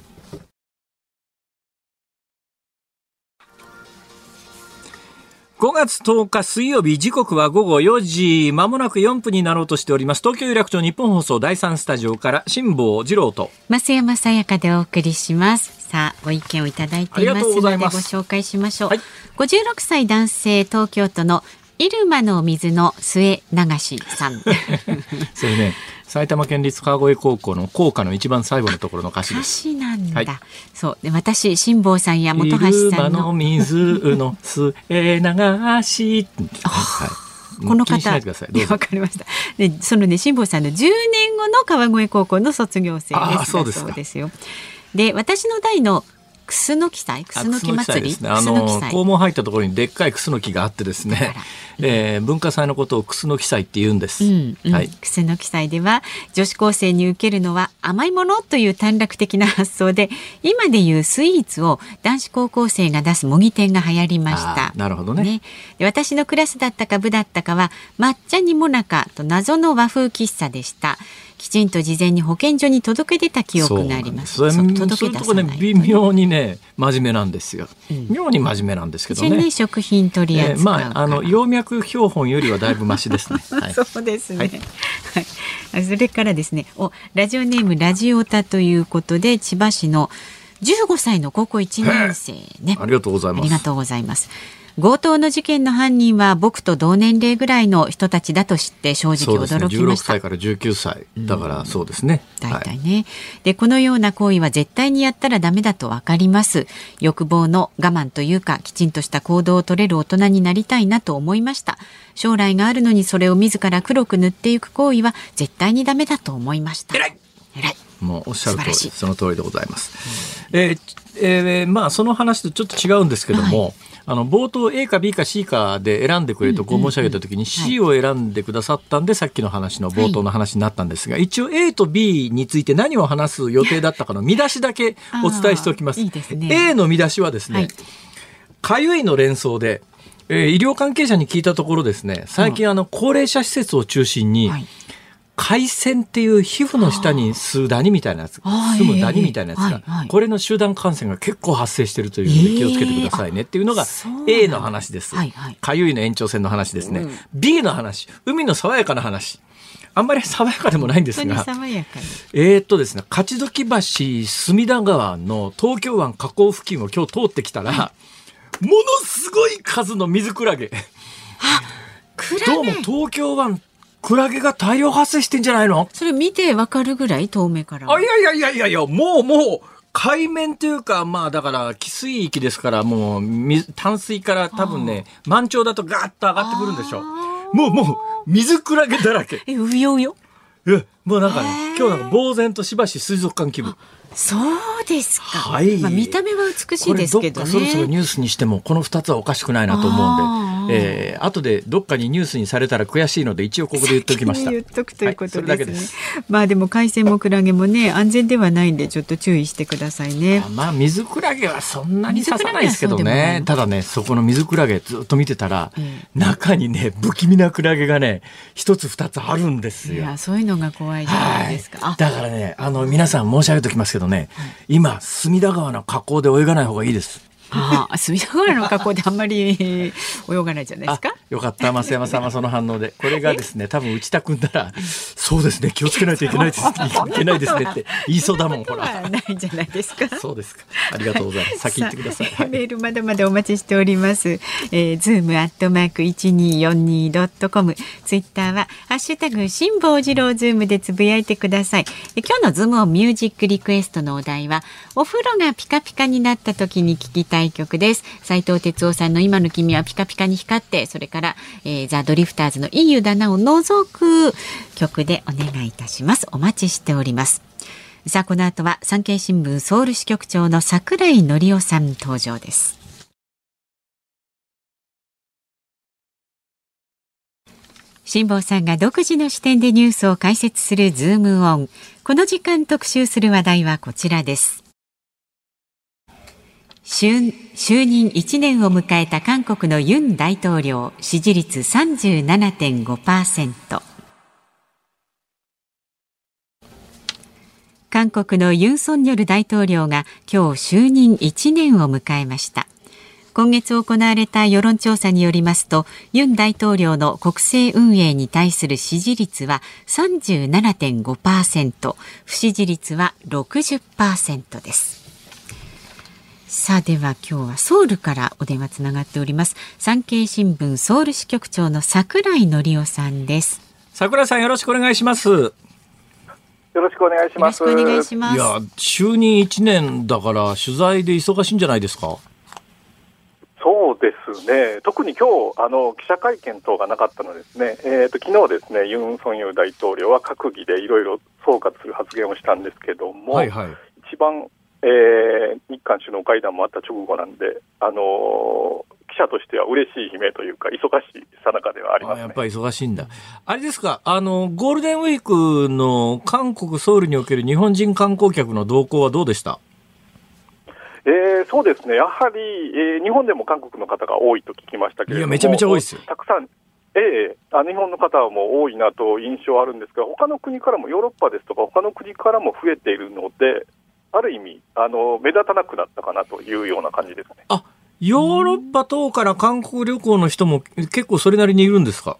[5.57, 10.21] 5月10日水曜日時刻は午後4時まもなく4分になろうとしております。
[10.21, 13.49] 東京有楽町日本放送第3スタジオから辛坊治郎と。
[13.69, 15.87] 増山さやかでお送りします。
[15.87, 18.99] さあご意見をいただいていますのでご紹介しましょう、はい、
[19.37, 21.41] 56歳男性東京都の
[21.79, 24.41] 入間の水の末流しさん。
[25.33, 25.73] それね
[26.07, 29.67] 埼玉県立川越高校の校歌の一番最後のところの歌詞です。
[29.67, 30.15] 歌詞なんだ。
[30.15, 30.27] はい、
[30.73, 33.21] そうで私辛坊さんや本橋さんの。
[33.21, 35.21] の水の末流
[35.83, 36.27] し。
[36.63, 37.25] はい。
[37.65, 39.25] この方、わかりました。
[39.57, 43.51] で、そのね、辛坊さんの10年後の川越高校の卒業生です。
[43.51, 44.29] そうですよ。
[44.93, 46.03] で、私の代の
[46.45, 47.25] 楠木祭？
[47.25, 51.35] 楠木祭り、ね、あの校門入ったところにでっかいクスノキがあってですね、
[51.79, 56.03] えー、文化祭のことを楠木祭って言うんです、うんうん、はい、楠木祭では
[56.33, 60.09] 女子高生に受けるのは甘いものという短絡的な発想で
[60.43, 64.73] 今でいうスイーツを男子高校生が出す模擬店が流行りました。
[64.75, 65.41] なるほどね、ね、
[65.77, 70.97] で私のクラスだったか部だったかは抹茶にもなかと謎の和風喫茶でした
[71.45, 74.37] きちんと事前に保健所に届け出た記憶があります。
[74.37, 77.67] そうそういうとこね微妙にね真面目なんですよ。
[77.91, 79.29] うん、妙に真面目なんですけどね。
[79.29, 83.37] ね食品取り扱う、えー、まああの葉脈標本よりはだいぶマシですね。
[83.61, 84.49] はい、そうですね。
[85.71, 85.83] はい。
[85.83, 90.09] それからですね、おラジオネームラジオタということで千葉市の
[90.63, 92.75] 15歳の高校1年生ね。
[92.79, 93.41] ありがとうございます。
[93.41, 94.31] ありがとうございます。
[94.79, 99.59] 強盗の事件の犯人は僕と同年齢ぐらいの人たちだと知って正直驚きました。
[99.59, 102.21] ね、16歳から19歳だからそうですね。
[102.41, 103.05] 大体ね、はい、
[103.43, 106.67] でこのような行為は絶対にやったらダメだとわかります。
[106.99, 111.77] 欲望の我慢というかきちんとした行動を取れる大人になりたいなと思いました。
[112.13, 116.97] 将来があるのにそれを自ら黒く塗っていく行為は絶対にダメだと思いました。
[116.97, 117.17] 偉い
[117.57, 120.45] 偉いもうおっしゃる通りその通りでございます。
[120.51, 120.79] えー
[121.21, 123.73] えー、まあその話とちょっと違うんですけども、はい
[124.07, 136.01] あの冒頭 A か B か C かで選んでくれとこう申し上げたときに C を選んでくださったんでさっきの話の冒頭の話になったんですが、一応 A と B について何を話す予定だったかの見出しだけお伝えしておきます。
[136.01, 137.67] いいすね、A の見出しはですね、
[138.61, 139.81] かゆいの連想で、
[140.29, 144.65] えー、医療関係者に聞いたところですね最近あの高齢者施設を中心に、はい
[145.35, 148.41] 海鮮っていう皮膚の下に吸うダニみたいなやつ、
[148.77, 153.85] 住むダニみたいなやつが、これの集団感染が結構発生してるというので気をつけてくださいねっていうのが
[154.27, 155.15] A の話です。
[155.61, 157.05] かゆいの延長線の話ですね。
[157.33, 159.39] B の話、海の爽やかな話。
[159.97, 161.45] あんまり爽やかでもないんですが、
[162.33, 170.69] えっとですね、勝どき橋隅田川の東京湾河口付近を今日通ってきたら、ものすごい数の水クラゲ。
[172.45, 173.61] どうも東京湾
[174.05, 175.89] クラゲが大量発生してんじゃないの？
[175.91, 179.59] それ見てわかるぐらい遠目からあいやいやいやいやいやもうもう
[179.91, 183.23] 海面というか、まあだから、汽水域ですから、もう、
[183.77, 187.55] 淡水から多分ね、満潮だとガーッと上がってくるんでしょう。
[187.55, 187.93] もう、も
[188.27, 189.41] う、水クラゲだらけ。
[189.47, 190.17] え、うようよ
[190.67, 193.77] え、もうなんかね、今日なんか呆然としばし水族館気分。
[194.13, 195.27] そうですか。
[195.27, 195.77] はい。
[195.77, 197.47] まあ見た目は美しいですけどね。
[197.49, 200.54] そろそろニュースにしても、この二つはおかしくないなと思うんで。
[200.71, 204.51] えー、後でどっかにニュースにされたら悔しいので一応ここで言っておきました。
[204.51, 205.73] 言っとくということですね。
[205.73, 205.93] はい、す
[206.29, 210.43] まあでも海鮮もクラゲもね安全ではないんでちょっと注意してくださいね。
[210.45, 213.43] あまあ水クラゲはそんなに刺さないですけどね。
[213.45, 218.21] ただねそこの水クラゲずっと見てたら、うん、中にね不気味なクラゲがね
[218.53, 219.95] 一つ二つあるんですよ。
[219.95, 221.95] いやそういうのが怖いじゃないですか。
[221.97, 224.29] だからねあの皆さん申し上げておきますけどね、
[224.67, 227.21] 今隅田川の河口で泳がない方がいいです。
[227.55, 229.91] ああ、隅田川の格好であんまり泳
[230.43, 231.15] がないじゃないですか？
[231.29, 234.71] よかった、増山さんはその反応で、これがですね、多分内田君なら。
[235.15, 236.61] そうですね、気をつけないといけないです。
[237.07, 239.09] いけないですねって言いそうだもん、ほら。
[239.09, 240.07] ないじゃないですか。
[240.19, 240.63] そうですか。
[240.91, 241.57] ありがとうございます。
[241.59, 242.27] 先言ってください。
[242.27, 244.39] はい、メールまだまだお待ちしております。
[244.71, 247.75] えー、ズームアットマーク一二四二ドットコム。
[248.05, 251.85] ツイッターはハッシュタグ辛坊治郎ズームでつぶやいてください。
[252.15, 254.63] 今日のズームオンミュージックリクエストのお題は、
[254.95, 258.03] お風呂がピカピカになった時に聞きたい曲です。
[258.23, 264.33] 斉藤哲夫さんの今の君はピカピカに光って、それから、えー、ザ・ドリフターズのいい湯だなを除く
[264.75, 266.27] 曲でお願いいたします。
[266.31, 267.41] お待ちしております。
[268.07, 272.77] さあ、この後は産経新聞ソウル支局長の桜井紀雄さん登場です。
[278.05, 281.69] 辛坊さんが独自の視点でニュースを解説するズームオン。
[282.03, 284.64] この時間特集する話題はこちらです。
[286.87, 293.81] 就任1年を迎えた韓国のユン大統領支持率37.5%
[297.89, 302.67] 韓国のユン・ソンニョル大統領が今日就任1年を迎えました。
[303.33, 311.95] 今月行われた世論調査によりますとユン大統領の国政運営に対する支持率は37.5%
[312.25, 315.04] 不支持率は60%です。
[316.47, 319.55] さあでは今日はソウルからお電話つながっております。
[319.79, 323.61] 産経新聞ソウル支局長の櫻井則夫さんです。
[323.93, 325.27] 櫻井さんよろしくお願いします。
[325.27, 325.51] よ
[326.75, 327.63] ろしくお願いします。
[327.63, 328.35] お願いします。
[328.35, 332.17] いや、就任1年だから取材で忙しいんじゃないですか？
[333.63, 343.69] そうですね、特に今日あの記者会見等がなかったのですね、えーと、昨日ですね、ユン・ソンユ大統領は閣議でいろいろ総括する発言をしたんですけども、はいはい、
[344.07, 344.45] 一番
[344.87, 353.07] えー、日韓首脳会談もあった直後なんで、あのー、記者としては嬉しい悲鳴というか、忙しいさなかではあります、ね、やっぱり忙しいんだ。
[353.47, 359.57] あれですか、あの、ゴールデンウィークの韓国・ソウルにおける日本人観光客の動向はどうでした？
[361.07, 366.01] えー、そうですね、やはり、えー、日本でも韓国の方が多いと聞きましたけれども、いやめちゃめちゃ多いですよ。
[366.05, 366.47] たくさん
[366.97, 373.67] ええ、あ日本の方はもう多いなと印象あるんですが、他の国からも、ヨーロッパですとか、他の国からも増えているので、
[374.17, 377.45] ある意味、あの目立たなくなったかなというような感じですね。
[377.49, 377.63] あ
[377.99, 382.17] ヨーロッパ等から韓国旅行の人も結構それなりにいるんですか？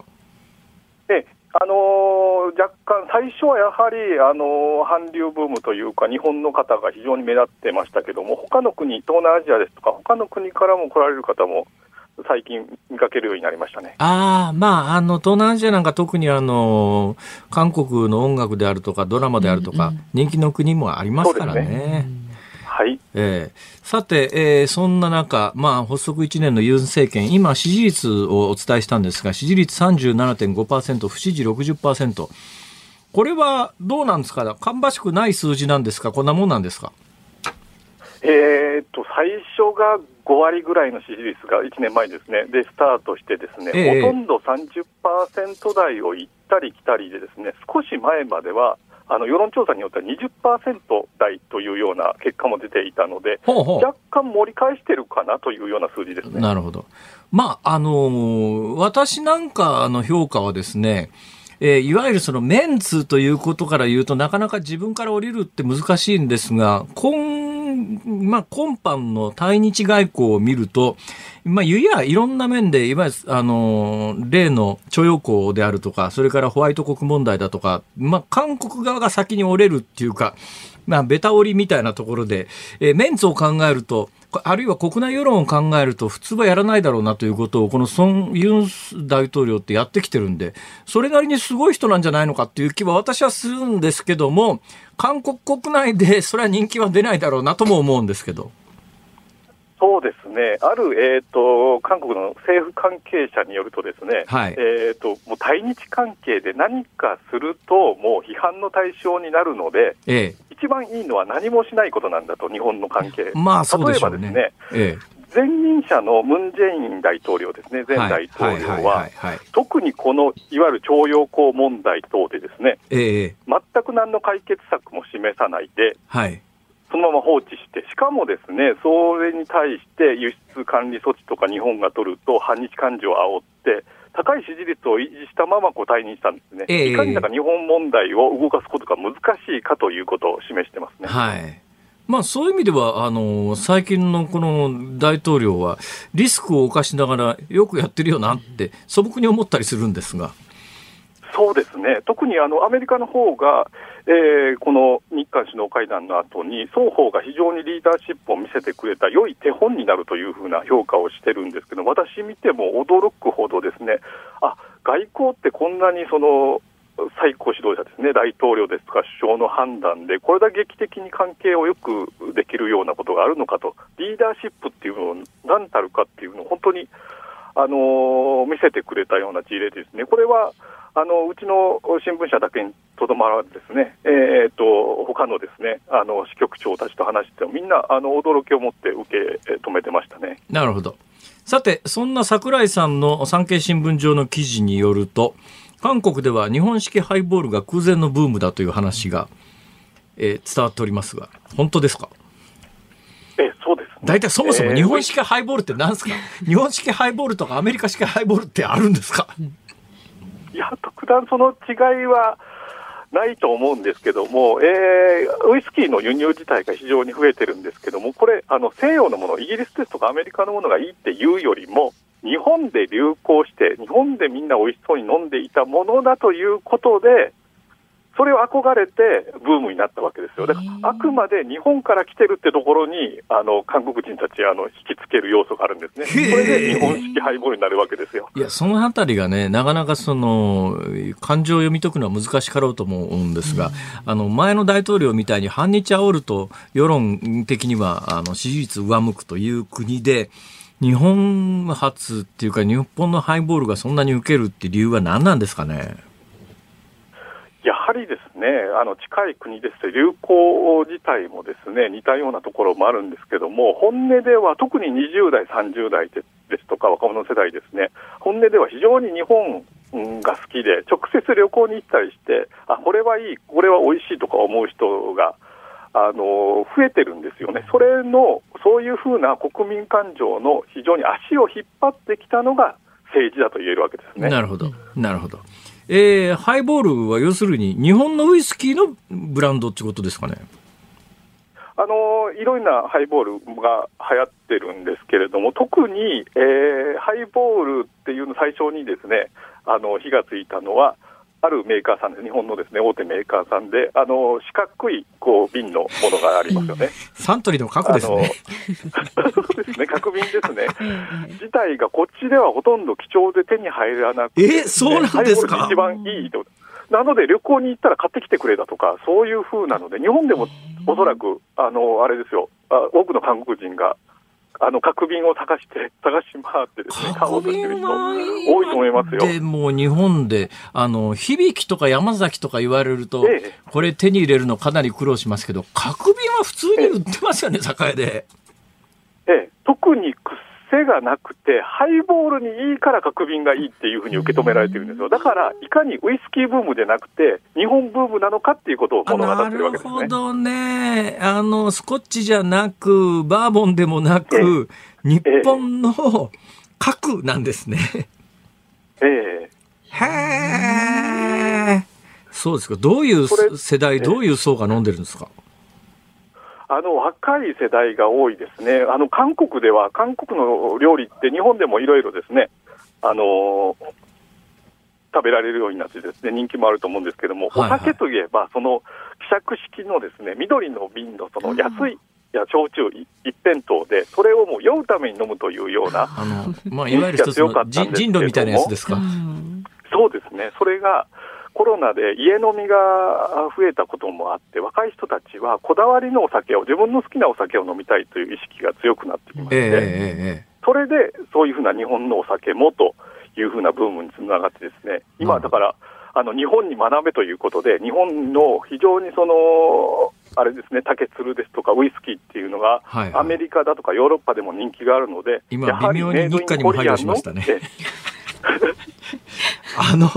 [1.09, 11.67] ええ、あのー、若干、最初はやはり、あのー、韓流ブームというか、日本の方が非常に目立ってましたけども、他の国、東南アジアですとか、他の国からも来られる方も
[12.27, 13.95] 最近見かけるようになりましたね。
[13.97, 17.17] ああ、まあ、あの、東南アジアなんか特にあの、
[17.51, 22.07] 韓国の音楽であるとか、ドラマであるとか、人気の国もありますからね。
[22.65, 22.99] はい。
[23.13, 32.29] えー、さて、えー、そんな中、まあ、発足1年のユン政権、今、支持率をお伝えしたんですが、支持率37.5%、不支持60%。
[33.13, 34.43] これはどうなんですか？
[34.59, 36.11] 芳しくない数字なんですか？
[36.11, 36.91] こんなもんなんですか？
[38.25, 50.79] えー、っと、最初が5割ぐらいの支持率が1年前ですね、でスタートしてですね、えほとんど30%台を行ったり来たりでですね、少し前までは、あの世論調査によっては20%
[51.19, 56.41] 台というような結果も出ていたので、ほうほう若干盛り返してるかなというような数字ですね。
[56.41, 56.85] なるほど。
[57.31, 61.11] まあ、あのー、私なんかの評価はですね、
[61.59, 67.54] えー、いわゆるそのメンツということから言うとなかなか自分から降りるって難しいんですが、今、
[68.05, 70.97] まあ、今般の対日外交を見ると、
[71.43, 80.35] まあ、いや、いろんな面で、いわゆる、あの、例の徴用工であるとか、それからホワイト国問題だとか、まあ、韓国側が先に折れるっていうか、
[80.87, 82.47] まあ、ベタ折りみたいなところで、
[82.79, 84.09] えー、メンツを考えると、
[84.43, 88.67] あるいは国内世論を考えると、普通はやらないだろうなということを、このソン・ユン
[89.07, 90.53] 大統領ってやってきてるんで、
[90.85, 94.59] それなりにすごい人なんじゃないのかっていう気は私はするんですけども、
[94.97, 98.51] 韓国国内でそれは人気は出ないだろうなとも思うんですけど。
[99.79, 113.31] そうですね、ある、えーと、韓国の政府関係者によると、ですね、はい、えーと、もう対日関係で何かすると、もう批判の対象になるので、ええ、一番いいのは何もしないことなんだと、日本の関係。
[113.33, 114.97] まあ、例えばですね、ええ、
[115.35, 119.09] 前任者のムン・ジェイン大統領ですね、前大統領は、
[119.51, 126.41] 特にこのいわゆる徴用工問題等でですね、え全く何の解決策も示さないで、はい、
[126.95, 133.43] そのまま放置して、しかもですね、それに対して輸出管理措置とか日本が取ると、反日感情を煽っ
[133.81, 141.09] て、高い支持率を維持したままこう退任したんですね、えー、いかにだか日本問題を動かすことが難しいかということを示してますね。
[141.09, 141.61] はい
[142.07, 145.77] まあ、そういう意味ではあの最近のこの大統領は
[146.13, 150.31] リスクを冒しながらよくやってるよなって素朴に思ったりするんですが。
[151.33, 153.69] そうですね特にあのアメリカの方が
[154.07, 163.99] えー、この日韓首脳会談の後に、双方が非常にリーダーシップを見せてくれた良い手本になるというふうな評価をしてるんですけど、私見ても驚くほどですね、
[164.41, 166.61] あ外交ってこんなにその
[167.19, 176.87] 最高指導者ですね、大統領ですとか首相の判断で、これだけ劇的に関係をよくできるようなことがあるのかと、リーダーシップっていうのを何たるかっていうのを本当に、
[177.55, 180.05] あのー、見せてくれたような事例ですね。
[180.05, 180.51] これは
[180.93, 190.37] あのうちの新聞社だけにとどまらずですね、えーと、他のですねあの支局長たちと話しても、みんなあの驚きを持って受け止めてましたね。
[190.49, 190.95] なるほど、
[191.43, 195.35] さて、そんな櫻井さんの産経新聞上の記事によると、
[195.81, 199.27] 韓国では日本式ハイボールが空前のブームだという話が、
[200.15, 202.07] えー、伝わっておりますが、本当ですか？
[203.37, 203.74] えそう
[204.05, 209.27] 大体そもそも日本式ハイボールって何ですか、えー、日本式ハイボールとかアメリカ式ハイボールってあるんですか、
[210.53, 212.37] いや、特段その違いは
[213.11, 227.33] ないと思うんですけども、えー、ウイスキーの輸入自体が非常に増えてるんですけども、これ、あの西洋のもの、イギリスですとかアメリカのものがいいっていうよりも、日本で流行して、日本でみんな美味しそうに飲んでいたものだということで、
[228.17, 230.47] それを憧れてブームになったわけですよ。
[230.47, 236.31] だからあくまで日本から来てるってところに、あの、韓国人たち、あの、引きつける要素があるんですね。
[236.31, 238.29] これで日本式ハイボールになるわけですよ。
[238.35, 240.79] いや、そのあたりがね、なかなかその、
[241.19, 243.71] 感情を読み解くのは難しかろうと思うんですが、
[244.05, 250.29] あの、前の大統領みたいに反日煽ると、世論的には、あの、支持率上向くという国で、
[250.81, 255.95] 日本発っていうか、日本のハイボールがそんなに受けるっていう理由は何なんですかね？
[257.65, 258.45] やはりですね、
[258.79, 266.21] あの近い国ですと、流行自体もですね似たようなところもあるんですけども、本音では特に20代、30代で
[266.57, 267.89] すとか、若者世代ですね、
[268.19, 269.65] 本音では非常に日本
[270.21, 275.33] が好きで、直接旅行に行ったりして、あこれはいい、これは美味しいとか思う人が
[275.93, 282.75] あの増えてるんですよね、それのそういうふうな国民感情の非常に足を引っ張ってきたのが
[283.09, 284.29] 政治だと言えるわけですね。
[284.29, 284.69] なるほど。
[284.95, 285.39] なるほど。
[285.87, 290.35] えー、ハイボールは要するに日本のウイスキーのブランドってことですかね？
[291.77, 299.29] あのいろいろなハイボールが流行ってるんですけれども、特に、えー、ハイボールっていうの最初にですね、
[299.65, 300.95] あの火がついたのは、
[301.45, 306.89] あるメーカーさんです、日本のですね大手メーカーさんで、あの四角いこう瓶のものがありますよね。
[307.13, 308.31] サントリーの角ですね。
[309.33, 310.67] そうですね、角瓶ですね。
[311.41, 315.67] 自体がこっちではほとんど貴重で手に入らなくて、ね、えそうなんですか？
[315.69, 316.45] 一番いいと。
[316.89, 320.47] なので旅行に行ったら買ってきてくれだとか、そういう風なので、日本でも
[320.85, 323.97] おそらく、あの、あれですよ、あ多くの韓国人が
[324.59, 329.19] あの角瓶を探して、探し回ってですね、買おうとしてる人、多いと思いますよ。
[329.21, 338.25] でも日本で、あの、響とか山崎とか言われると、ええ、これ手に入れるのかなり苦労しますけど、角瓶は普通に売ってますよね、ええ、で。
[339.27, 340.13] ええ、特に
[340.69, 345.09] 癖がなくて、ハイボールにいいから角瓶がいいっていうふうに受け止められてるんですよ。
[345.09, 349.93] だから、いかにウイスキーブームでなくて、日本ブームなのかっていうことを物語ってるわけですね。
[349.95, 351.17] なるほどね。
[351.21, 354.69] あの、スコッチじゃなく、バーボンでもなく、
[355.03, 356.31] 日本の
[356.79, 357.77] 核なんですね。
[359.01, 359.49] ええ。
[359.91, 360.05] へ
[361.79, 361.83] え。
[362.31, 362.75] そうですか。
[362.75, 365.27] どういう世代、どういう層が飲んでるんですか？
[366.67, 372.49] あの若い世代が多いですね、あの韓国では、韓国の料理って日本でもいろいろですね、
[373.01, 373.77] あの
[375.13, 378.81] 食べられるようになってですね人気もあると思うんですけども、はいはい、お酒といえば、その
[379.29, 381.99] 希釈式のですね緑の瓶のその安い、
[382.33, 382.89] や焼酎
[383.23, 388.97] 一辺倒で、それをもう酔うために飲むというような、あのまあ、いわゆる一つの人狼みたいなやつですか？
[389.91, 391.07] そうですね、それが
[391.55, 392.75] コロナで家飲みが
[393.55, 402.93] 増えたこともあって、若い人たちはこだわりのお酒を、自分の好きなお酒を飲みたいという意識が強くなってきまして、えー、それでそういうふうな日本のお酒もと
[403.37, 405.75] いうふうなブームにつながってですね、今、だから、
[406.13, 417.45] あの日本に学べということで、日本の非常にその、あれですね、竹鶴ですとかウイスキーっていうのが、はいはい、アメリカだとかヨーロッパでも人気があるので、今、微妙に日課にも配慮しましたね。
[419.91, 420.09] あの、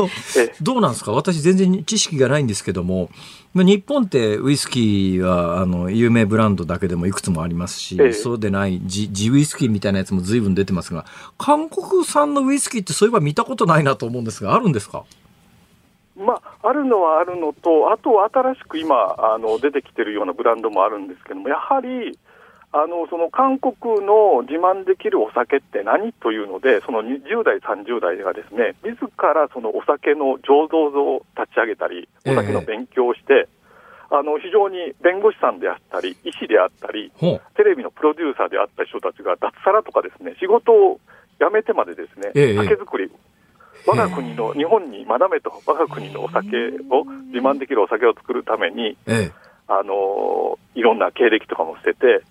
[0.62, 1.12] どうなんですか？
[1.12, 3.10] 私全然知識がないんですけども、
[3.54, 11.04] 日本ってウイスキーはあの有名ブランドだけでもいくつもありますし、ええ、そうでない地地ウイスキーみたいなやつも随分出てますが、
[11.36, 15.04] 韓国産のウイスキーってそういえば見たことないなと思うんですが、あるんですか？
[16.16, 22.18] まあ、あるのはあるのと、あと新しく今あの出てきてるようなブランドもあるんですけども、やはり
[22.70, 33.48] あのその韓国の自慢できるお酒って何というので、その20代、30代がですね自らそのお酒の醸造像を立ち上げたり、お酒の勉強をして、
[34.12, 37.10] えー、あの非常に弁護士さんであったり、医師であったり、
[37.56, 41.00] テレビのプロデューサーであった人たちが脱サラとかですね仕事を
[41.40, 43.10] 辞めてまでですね、えー、酒造り、
[43.86, 46.44] 我が国の日本に学べと、我が国のお酒
[46.90, 49.32] を、自慢できるお酒を作るために、ええ、
[49.68, 52.22] あのいろんな経歴とかも捨てて、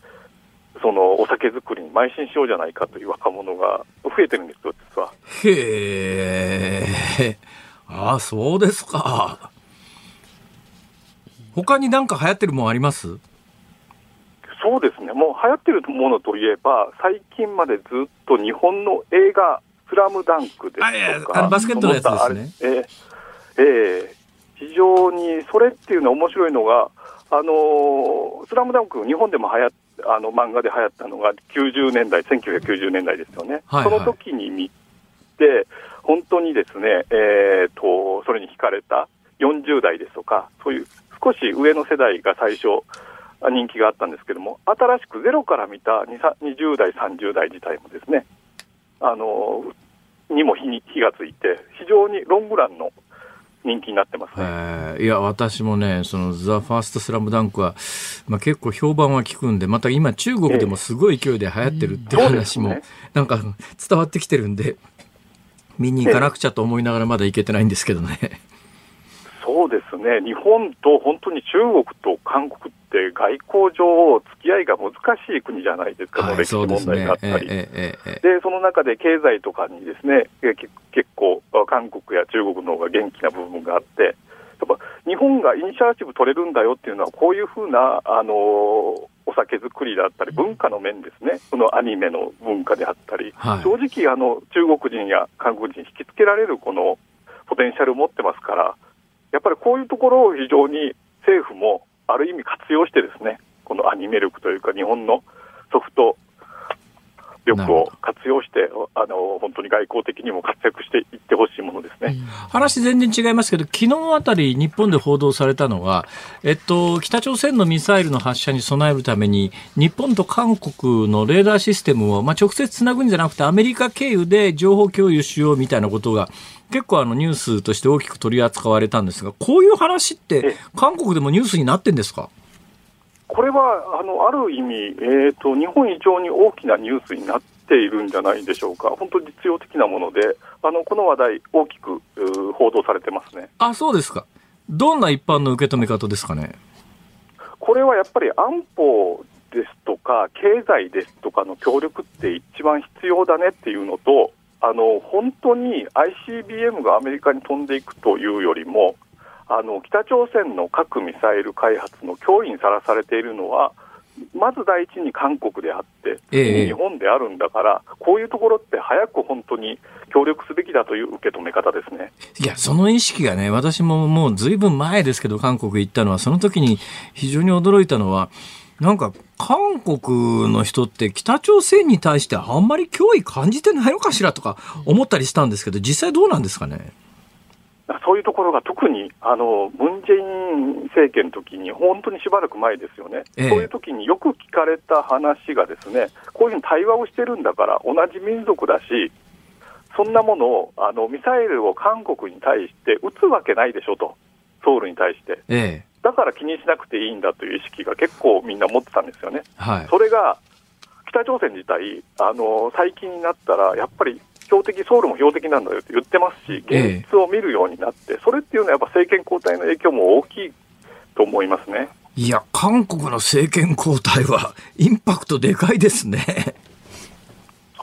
[0.81, 5.11] そのお酒造りに邁進しようじゃないかという若者が増えてるんですよ、実は。
[5.43, 6.85] へ
[7.19, 7.37] え、
[7.87, 9.51] ああ、そうですか。
[11.55, 13.17] 他に何か流行ってるもんあります？
[14.61, 22.49] そうですね、もう流行ってるものといえば、最近までずっと日本の映画、スラムダンクですとか、バスケットのやつですね。
[22.61, 22.87] えー、
[23.59, 26.89] えー、非常にそれっていうのは面白いのが、
[27.29, 29.67] あのー、スラムダンク、日本でも流行
[30.05, 34.69] あの漫画で流行ったのが90年代、1990年代ですよね、はいはい、その時に見
[35.37, 35.67] て、
[36.03, 39.07] 本当にですね、えーと、それに惹かれた
[39.39, 40.87] 40代ですとか、そういう
[41.23, 42.83] 少し上の世代が最初、
[43.51, 48.25] 人気があったんですけども、新しくゼロから見た20代、30代自体もですね、
[48.99, 49.63] あの
[50.29, 52.91] にも火に火がついて、非常にロングランの
[53.67, 55.03] 人気になってますね。
[55.03, 57.75] いや、私もね、そのザ・ファーストスラムダンクは、
[58.27, 62.77] まあ、結構評判は聞くんで、また今中国でもすごい勢いで流行ってるっていう話も、
[63.13, 63.41] なんか
[63.87, 64.77] 伝わってきてるんで、
[65.77, 68.41] 見に行かなくちゃと思いながらまだ行けてないんですけどね。
[69.47, 74.91] そうですね、日本と本当に中国と韓国って外交上、付き合いが難
[75.25, 77.65] しい国じゃないですか、はい、歴史問題があったり、で、
[78.43, 84.15] その中で経済とかにですね結構、韓国や中国の方が元気な部分があって、やっ
[84.67, 84.77] ぱ
[85.07, 96.97] 日本がイニシアチブ取れるんだよっていうのは、こういうふうな、あのお酒作りだったり、文化の面ですね、そのアニメの文化であったり、はい、正直あの、中国人や韓国人引きつけられるこの
[97.45, 98.75] ポテンシャルを持ってますから、
[99.37, 105.23] やっぱりこういうところを非常に政府もある意味活用してですね、このアニメ力というか日本の
[105.71, 106.17] ソフト
[107.47, 112.17] 力を活用して、あの本当に外交的にも活躍していってほしいものですね、
[112.49, 116.05] 話全然違いますけど、昨日あたり、日本で報道されたのは、
[116.43, 126.29] えっと、北朝鮮のミサイルの発射に備えるために、日本と韓国のレーダーシステムを、まあ、直接つなぐんじゃなくて、アメリカ経由で情報共有しようみたいなことが、
[126.69, 132.29] 結構あのニュースとして大きく取り扱われたんですが、こういう話って、韓国でもニュースになってんですか？
[133.27, 142.01] これはあのある意味、えーと、日本以上に大きなニュースになっているんじゃないでしょうか、本当に実用的なもので、あのこの話題、大きく
[142.53, 143.49] 報道されてますね。
[143.59, 144.25] あそうですか、
[144.69, 146.55] どんな一般の受け止め方ですかね？
[147.59, 155.85] これはやっぱり安保ですとか、経済ですとかの協力って一番必要だねっていうのと、あの本当に
[156.27, 158.95] ICBM がアメリカに飛んでいくというよりも、
[159.49, 163.71] あの北朝鮮の核・ミサイル開発の脅威にさらされているのは、
[164.35, 169.79] まず第一に韓国であって、ええ、日本であるんだから、こういうところって早く本当に
[170.11, 176.79] 協力すべきだという受け止め方ですねいや、その意識がね、私ももうずいぶん前ですけど、韓国行ったのは、その時に
[177.13, 178.29] 非常に驚いたのは、
[178.79, 186.91] なんか韓国の人って北朝鮮に対してあんまり脅威感じてないのかしらとか思ったりしたんですけど、実際どうなんですかね？
[188.03, 199.11] そういうところが特にあのムン・ジェイン政権の時に、本当にしばらく前ですよね、ええ、そういう時によく聞かれた話が、ですねこういうふうに対話をしてるんだから、同じ民族だし、
[199.95, 204.15] そんなものをあのミサイルを韓国に対して撃つわけないでしょと、
[204.63, 205.39] ソウルに対して。
[205.47, 209.43] え、だから気にしなくていいんだという意識が結構みんな持ってたんですよね。
[209.55, 210.37] はい、それが
[211.07, 220.53] 北朝鮮自体あの、最近になったら、やっぱり標的、ソウルも標的なんだよって言ってますし、現実を見るようになって、それっていうのはやっぱ政権交代の影響も大きい
[221.15, 221.89] と思いますね。
[222.15, 226.25] いや、韓国の政権交代は インパクトでかいですね。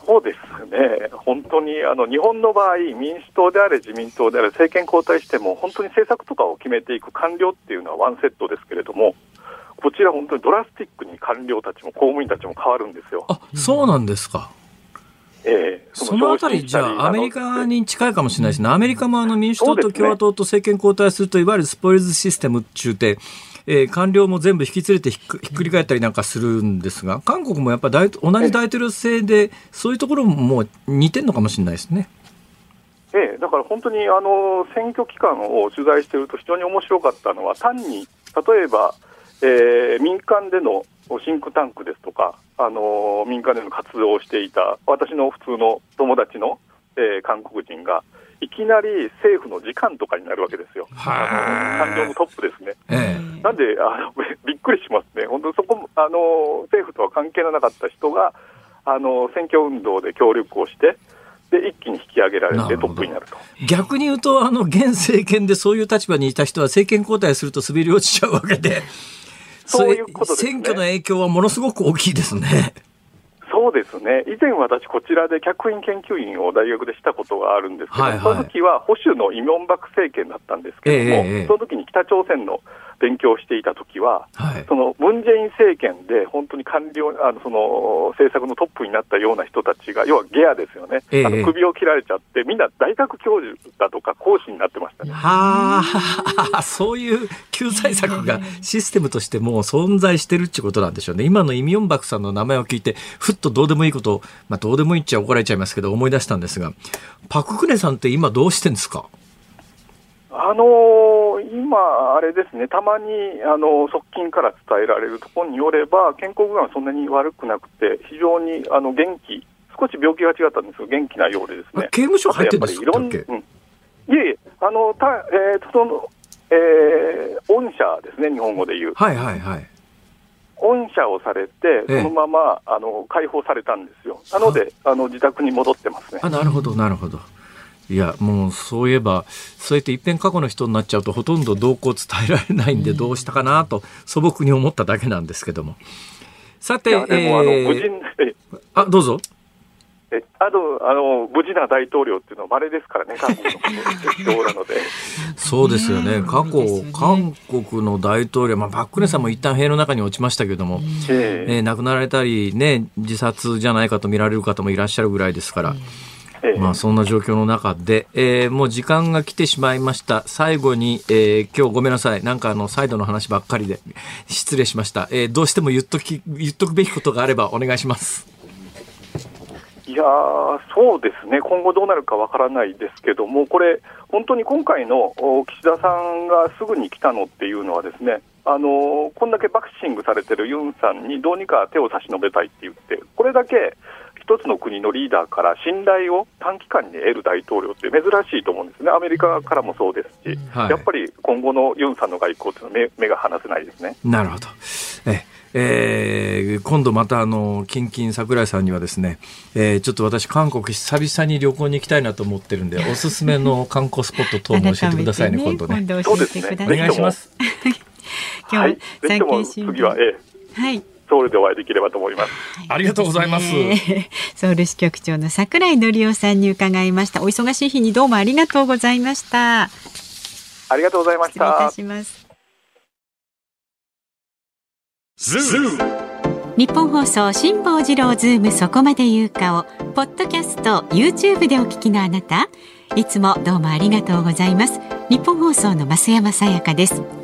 [0.07, 9.15] そうですね、本当にあの日本の場合、民主党であれ、自民党であれ、政権交代しても、本当に政策とかを決めていく官僚っていうのはワンセットですけれども、
[9.77, 13.25] こちら、本当にドラスティックに官僚たちも公務員たちも変わるんですよ。
[13.29, 14.51] あそうなんですか。
[15.45, 23.19] えー、そのあたり、じゃあ、アメリカに近いかもしれないですね、アメリカもあの民主党と共和党と政権交代すると、いわゆるスポイルズシステム中で、
[23.67, 32.09] えー、官僚も全部引き連れてひっくり返ったりなんかするんですが、韓国もやっぱり同じ大統領制で、そういうところももう似てるのかもしれないですね。
[33.15, 38.09] ええ、だから本当にあの選挙期間を取材していると非常に面白かったのは単に
[38.47, 38.93] 例えば、
[39.41, 40.85] えー、民間での
[41.25, 46.59] シンクタンクですとか、あの民間での活動をしていた私の普通の友達の、
[46.97, 48.03] えー、韓国人が、
[48.41, 52.75] いきなり政府の次官とかになるわけですよ、官僚のトップですね。
[52.91, 58.33] ええ、なんであの びっくりしますね、本当そこあの政府とは関係のなかった人が
[58.85, 60.97] あの選挙運動で協力をして、
[61.51, 63.37] で一気に引き上げられてトップになると。
[63.67, 68.83] 逆に言うと、あの現政権でそういう立場にいた人は政権交代すると滑り落ちちゃうわけで。
[69.67, 70.51] そういうことですね。
[70.53, 72.75] 選挙の影響はものすごく大きいですね。
[73.55, 82.61] そうですね、以前、私、こちらで客員研究員を大学でしたことがあるんですけど、はいはい、その時は保守のイ・ミョンバク政権だったんですけれども、えー、その時に北朝鮮の
[83.01, 95.13] 勉強していたときは、はい、そのムン・ジェイン政権で本当に官僚あのその政策のトップになったような人たちが、要はゲアですよね、えー、あの首を切られちゃって、みんな大学教授だとか講師になってましたね。
[95.13, 95.83] は
[96.53, 101.25] あ、 そういう救済策がシステムとしてもう存在してるってことなんでしょうね。
[101.25, 106.73] 今のイ・ミョンバクさんの名前を聞いて、ふっとどうでもいいことを、まあ、どうでもいいっちゃ怒られちゃいますけど、思い出したんですが、
[107.29, 109.05] パククネさんって今どうしてんですか？
[110.37, 110.67] あのー、
[111.55, 113.07] 今、あれですね、たまに
[113.45, 119.47] あの側近から伝えられるところによれば、健康具合はそんなに悪くなくて、非常にあの元気、
[119.79, 121.89] 少し病気が違ったんですが、元気なようでですね。
[121.93, 123.11] 刑務所入ってるんですかうん、い
[124.09, 126.09] えいえ、あのたえー、その
[126.51, 128.93] えー、御社ですね、日本語で言う。
[128.95, 129.67] はいはいはい。
[130.57, 134.21] 御社をされて、そのまま、あの解放されたんですよ。
[134.33, 136.21] なので、あの自宅に戻ってますね。
[136.23, 137.19] あなるほど、なるほど。
[137.91, 145.77] いやもうそういえばそうやって一遍過去の人になっちゃうとほとんど動向伝えられないんでどうしたかなと素朴に思っただけなんですけども。
[146.61, 148.35] さて、えー、
[148.75, 149.19] あどうぞ。
[150.11, 153.53] えあとあの無事な大統領っていうのは稀ですからね、韓国の
[154.13, 154.81] 人なので。
[155.37, 160.81] そうですよね、過去、ね、韓国の大統領、まあ、パク・クネさんも一旦塀の中に落ちましたけども、
[161.11, 165.75] えー、えー、亡くなられたり、ね、自殺じゃないかと見られる方もいらっしゃるぐらいですから。
[166.59, 170.23] まあ、そんな状況の中で、えー、もう時間が来てしまいました。
[170.27, 172.23] 最後に、えー、今日ごめんなさい。
[172.23, 173.79] なんかあの、サイドの話ばっかりで
[174.27, 175.09] 失礼しました。
[175.11, 178.27] えー、どうしても言っとき、言っとくべきことがあればお願いします。
[179.87, 180.03] いや
[180.75, 185.15] そうですね、今後どうなるかわからないですけども、これ、本当に今回の
[185.47, 193.77] 岸田さんがすぐに来たのっていうのは、ですねあのこんだけバクシングされてるユンさんにどうにか手を差し伸べたいって言って、これだけ
[194.27, 198.01] 一つの国のリーダーから信頼を短期間に得る大統領って珍
[198.31, 203.97] しいと思うんですね、アメリカからもそうですし、はい、やっぱり今後のユンさんの外交っていうのは目目が離せないですね。
[204.05, 204.49] なるほど
[205.07, 205.25] え
[205.57, 209.19] えー、今度またあの、キンキン桜井さんにはですね、
[209.55, 216.03] えー、ちょっと私韓国久々に旅行に行きたいなと思ってるんで、 おすすめの観光スポット等も教えてくださいね、今度ね。
[216.03, 216.57] そうですね。
[216.61, 217.31] お願いします。
[218.51, 218.81] 今日、はい、ぜ
[219.15, 220.17] ひとも次は、え
[220.59, 220.83] え、はい。
[221.15, 222.33] ソウルでお会いできればと思います。
[222.59, 223.47] はい、ありがとうございます。
[224.35, 227.23] ソウル支局長の桜井紀夫さんに伺いました。
[227.23, 229.63] お忙しい日にどうもありがとうございました。
[229.63, 231.71] ありがとうございました。
[231.71, 232.25] 失礼いたします。
[236.57, 242.49] ニッポン放送辛坊治郎ズームそこまで言うかをポッドキャスト YouTube でお聞きのあなた
[242.97, 247.24] いつもどうもありがとうございますニッポン放送の増山さやかです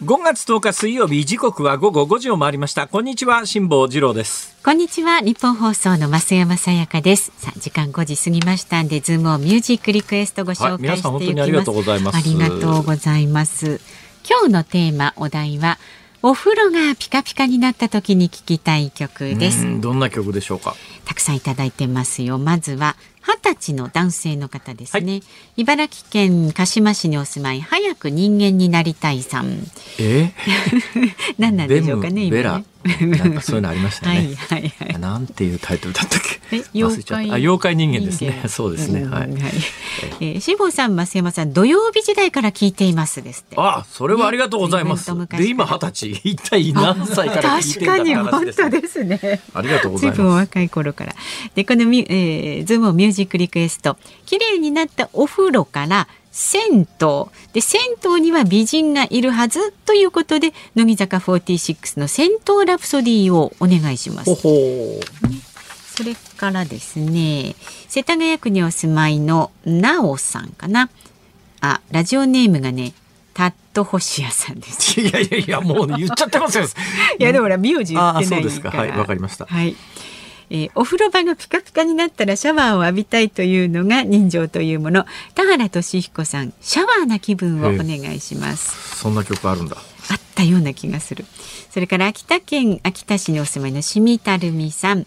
[0.00, 2.86] 5月10日水曜日時刻は午後5時を回りました。
[2.86, 4.56] こんにちは辛坊治郎です。
[4.64, 7.32] こんにちは日本放送の増山さやかです。
[7.36, 12.16] さあ時間5時過ぎましたんでズームをミュージックリクエストご紹介していきます、はい、ありがとうございます。
[12.16, 13.80] ありがとうございます。
[14.24, 15.78] 今日のテーマお題は
[16.22, 19.80] お風呂がピカピカになった時に聞きたい曲です。
[19.80, 20.76] どんな曲でしょうか？
[21.06, 22.38] たくさんいただいてますよ。
[22.38, 22.94] まずは
[23.28, 25.22] 二十歳の男性の方ですね、はい、
[25.58, 29.64] 茨城県鹿島市にお住まい早く人間になりたいさん。
[30.00, 30.32] え？
[31.38, 34.14] 何なんでしょうかね今ねなんかそういうのありましたね。
[34.14, 35.00] はいはいはい。
[35.00, 36.20] なんていうタイトルだったっ
[36.50, 36.64] け？
[36.74, 37.30] 妖怪。
[37.30, 38.42] あ、妖怪人間ですね。
[38.48, 39.04] そうですね。
[39.04, 39.30] はい。
[39.32, 39.40] はい、
[40.20, 43.56] えー、しぼさん、増山さん、土曜日時代から聞いていますですって。
[43.58, 45.12] あ、それはありがとうございます。
[45.28, 49.40] で、今二十歳、一体何歳から聞いて確かに本当ですね。
[49.54, 50.22] ありがとうございます。
[50.22, 51.14] 若い頃から。
[51.54, 56.06] で、このミ、えー、ズームミュージックリクエスト、綺麗になったお風呂から。
[56.38, 56.86] 銭湯
[57.52, 64.36] で銭湯には美人がいるはずということで乃木坂46の銭湯ラプソディをお願いします。
[64.36, 67.56] それからですね
[67.88, 70.90] 世田谷区にお住まいのなおさんかな
[71.60, 72.92] あラジオネームがね
[73.34, 75.00] タット星屋さんです。
[75.00, 76.64] いやいやいやもう言っちゃってますよ。
[77.18, 78.78] いやでもほら名字言ってないから。
[78.78, 79.46] はいわかりました。
[79.46, 79.74] はい。
[80.50, 85.04] えー、お風呂場がピカピカになったらシャワーを浴びたいというのが人情というもの。
[85.34, 88.96] 田原俊彦さんシャワーな気分をお願いします。
[88.96, 89.76] そんな曲あるんだ。
[90.10, 91.24] あったような気がする。
[91.70, 95.06] それから秋田県秋田市にお住まいのしみたるみさん。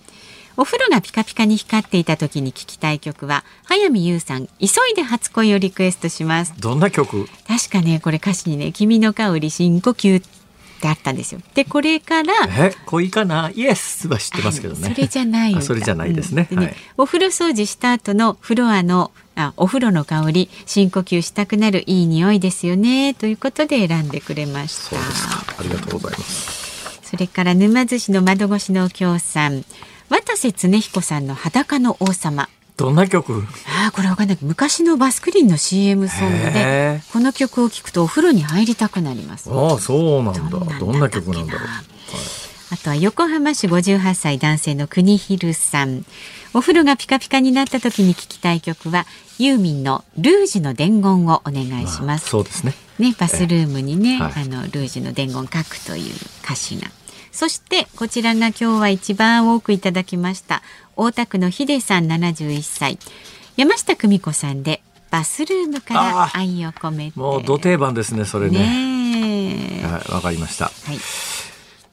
[0.58, 6.54] お風呂がピカピカに光っていた時に聞きたい曲は早見優さん急いで初恋をリクエストします。
[6.60, 7.28] どんな曲？
[7.48, 10.22] 確かねこれ歌詞にね君の香り深呼吸
[10.82, 11.42] ってあったんですよ。
[11.54, 13.52] でこれからえ恋かな？
[13.54, 14.90] イエスは知ってますけどね。
[14.90, 16.48] それじゃないそれじゃないですね。
[16.52, 16.60] うん。
[16.60, 23.14] ねはい、お風呂掃除した後のフロアのあお風呂の香り深呼吸したくなるいい匂いですよね。
[23.14, 24.98] ということで選んでくれました。
[24.98, 27.00] ありがとうございます。
[27.04, 29.64] それから沼津市の窓越しの京さん。
[30.10, 32.50] 渡瀬恒彦さんの裸の王様
[32.82, 33.44] どんな曲？
[33.68, 39.50] ああこれわかんない昔のバスクリンの CM ソングでこの曲を聴くとお風呂に入りたくなります。
[39.52, 40.80] ああそうなんだ。
[40.80, 41.44] どんな曲な。
[41.44, 41.70] んだろう、はい、
[42.72, 46.06] あとは横浜市58歳男性の国広さん。
[46.54, 49.06] お風呂がピカピカになった時に聴きたい曲は
[49.38, 52.30] ユーミンのルージュの伝言をお願いします。
[52.30, 52.74] そうですね。
[53.00, 56.14] ねバスルームにね、はい、あのルージュの伝言書くという
[56.44, 56.90] 歌詞が
[57.32, 60.62] そしてこちらが今日は一番多くいただきました
[60.96, 63.00] 大田区のヒデさん71歳。
[63.58, 67.20] 山下久美子さんでバスルームから愛を込めて。
[67.20, 69.82] もう土定番ですねそれね。
[69.84, 70.98] はいわかりました、はい、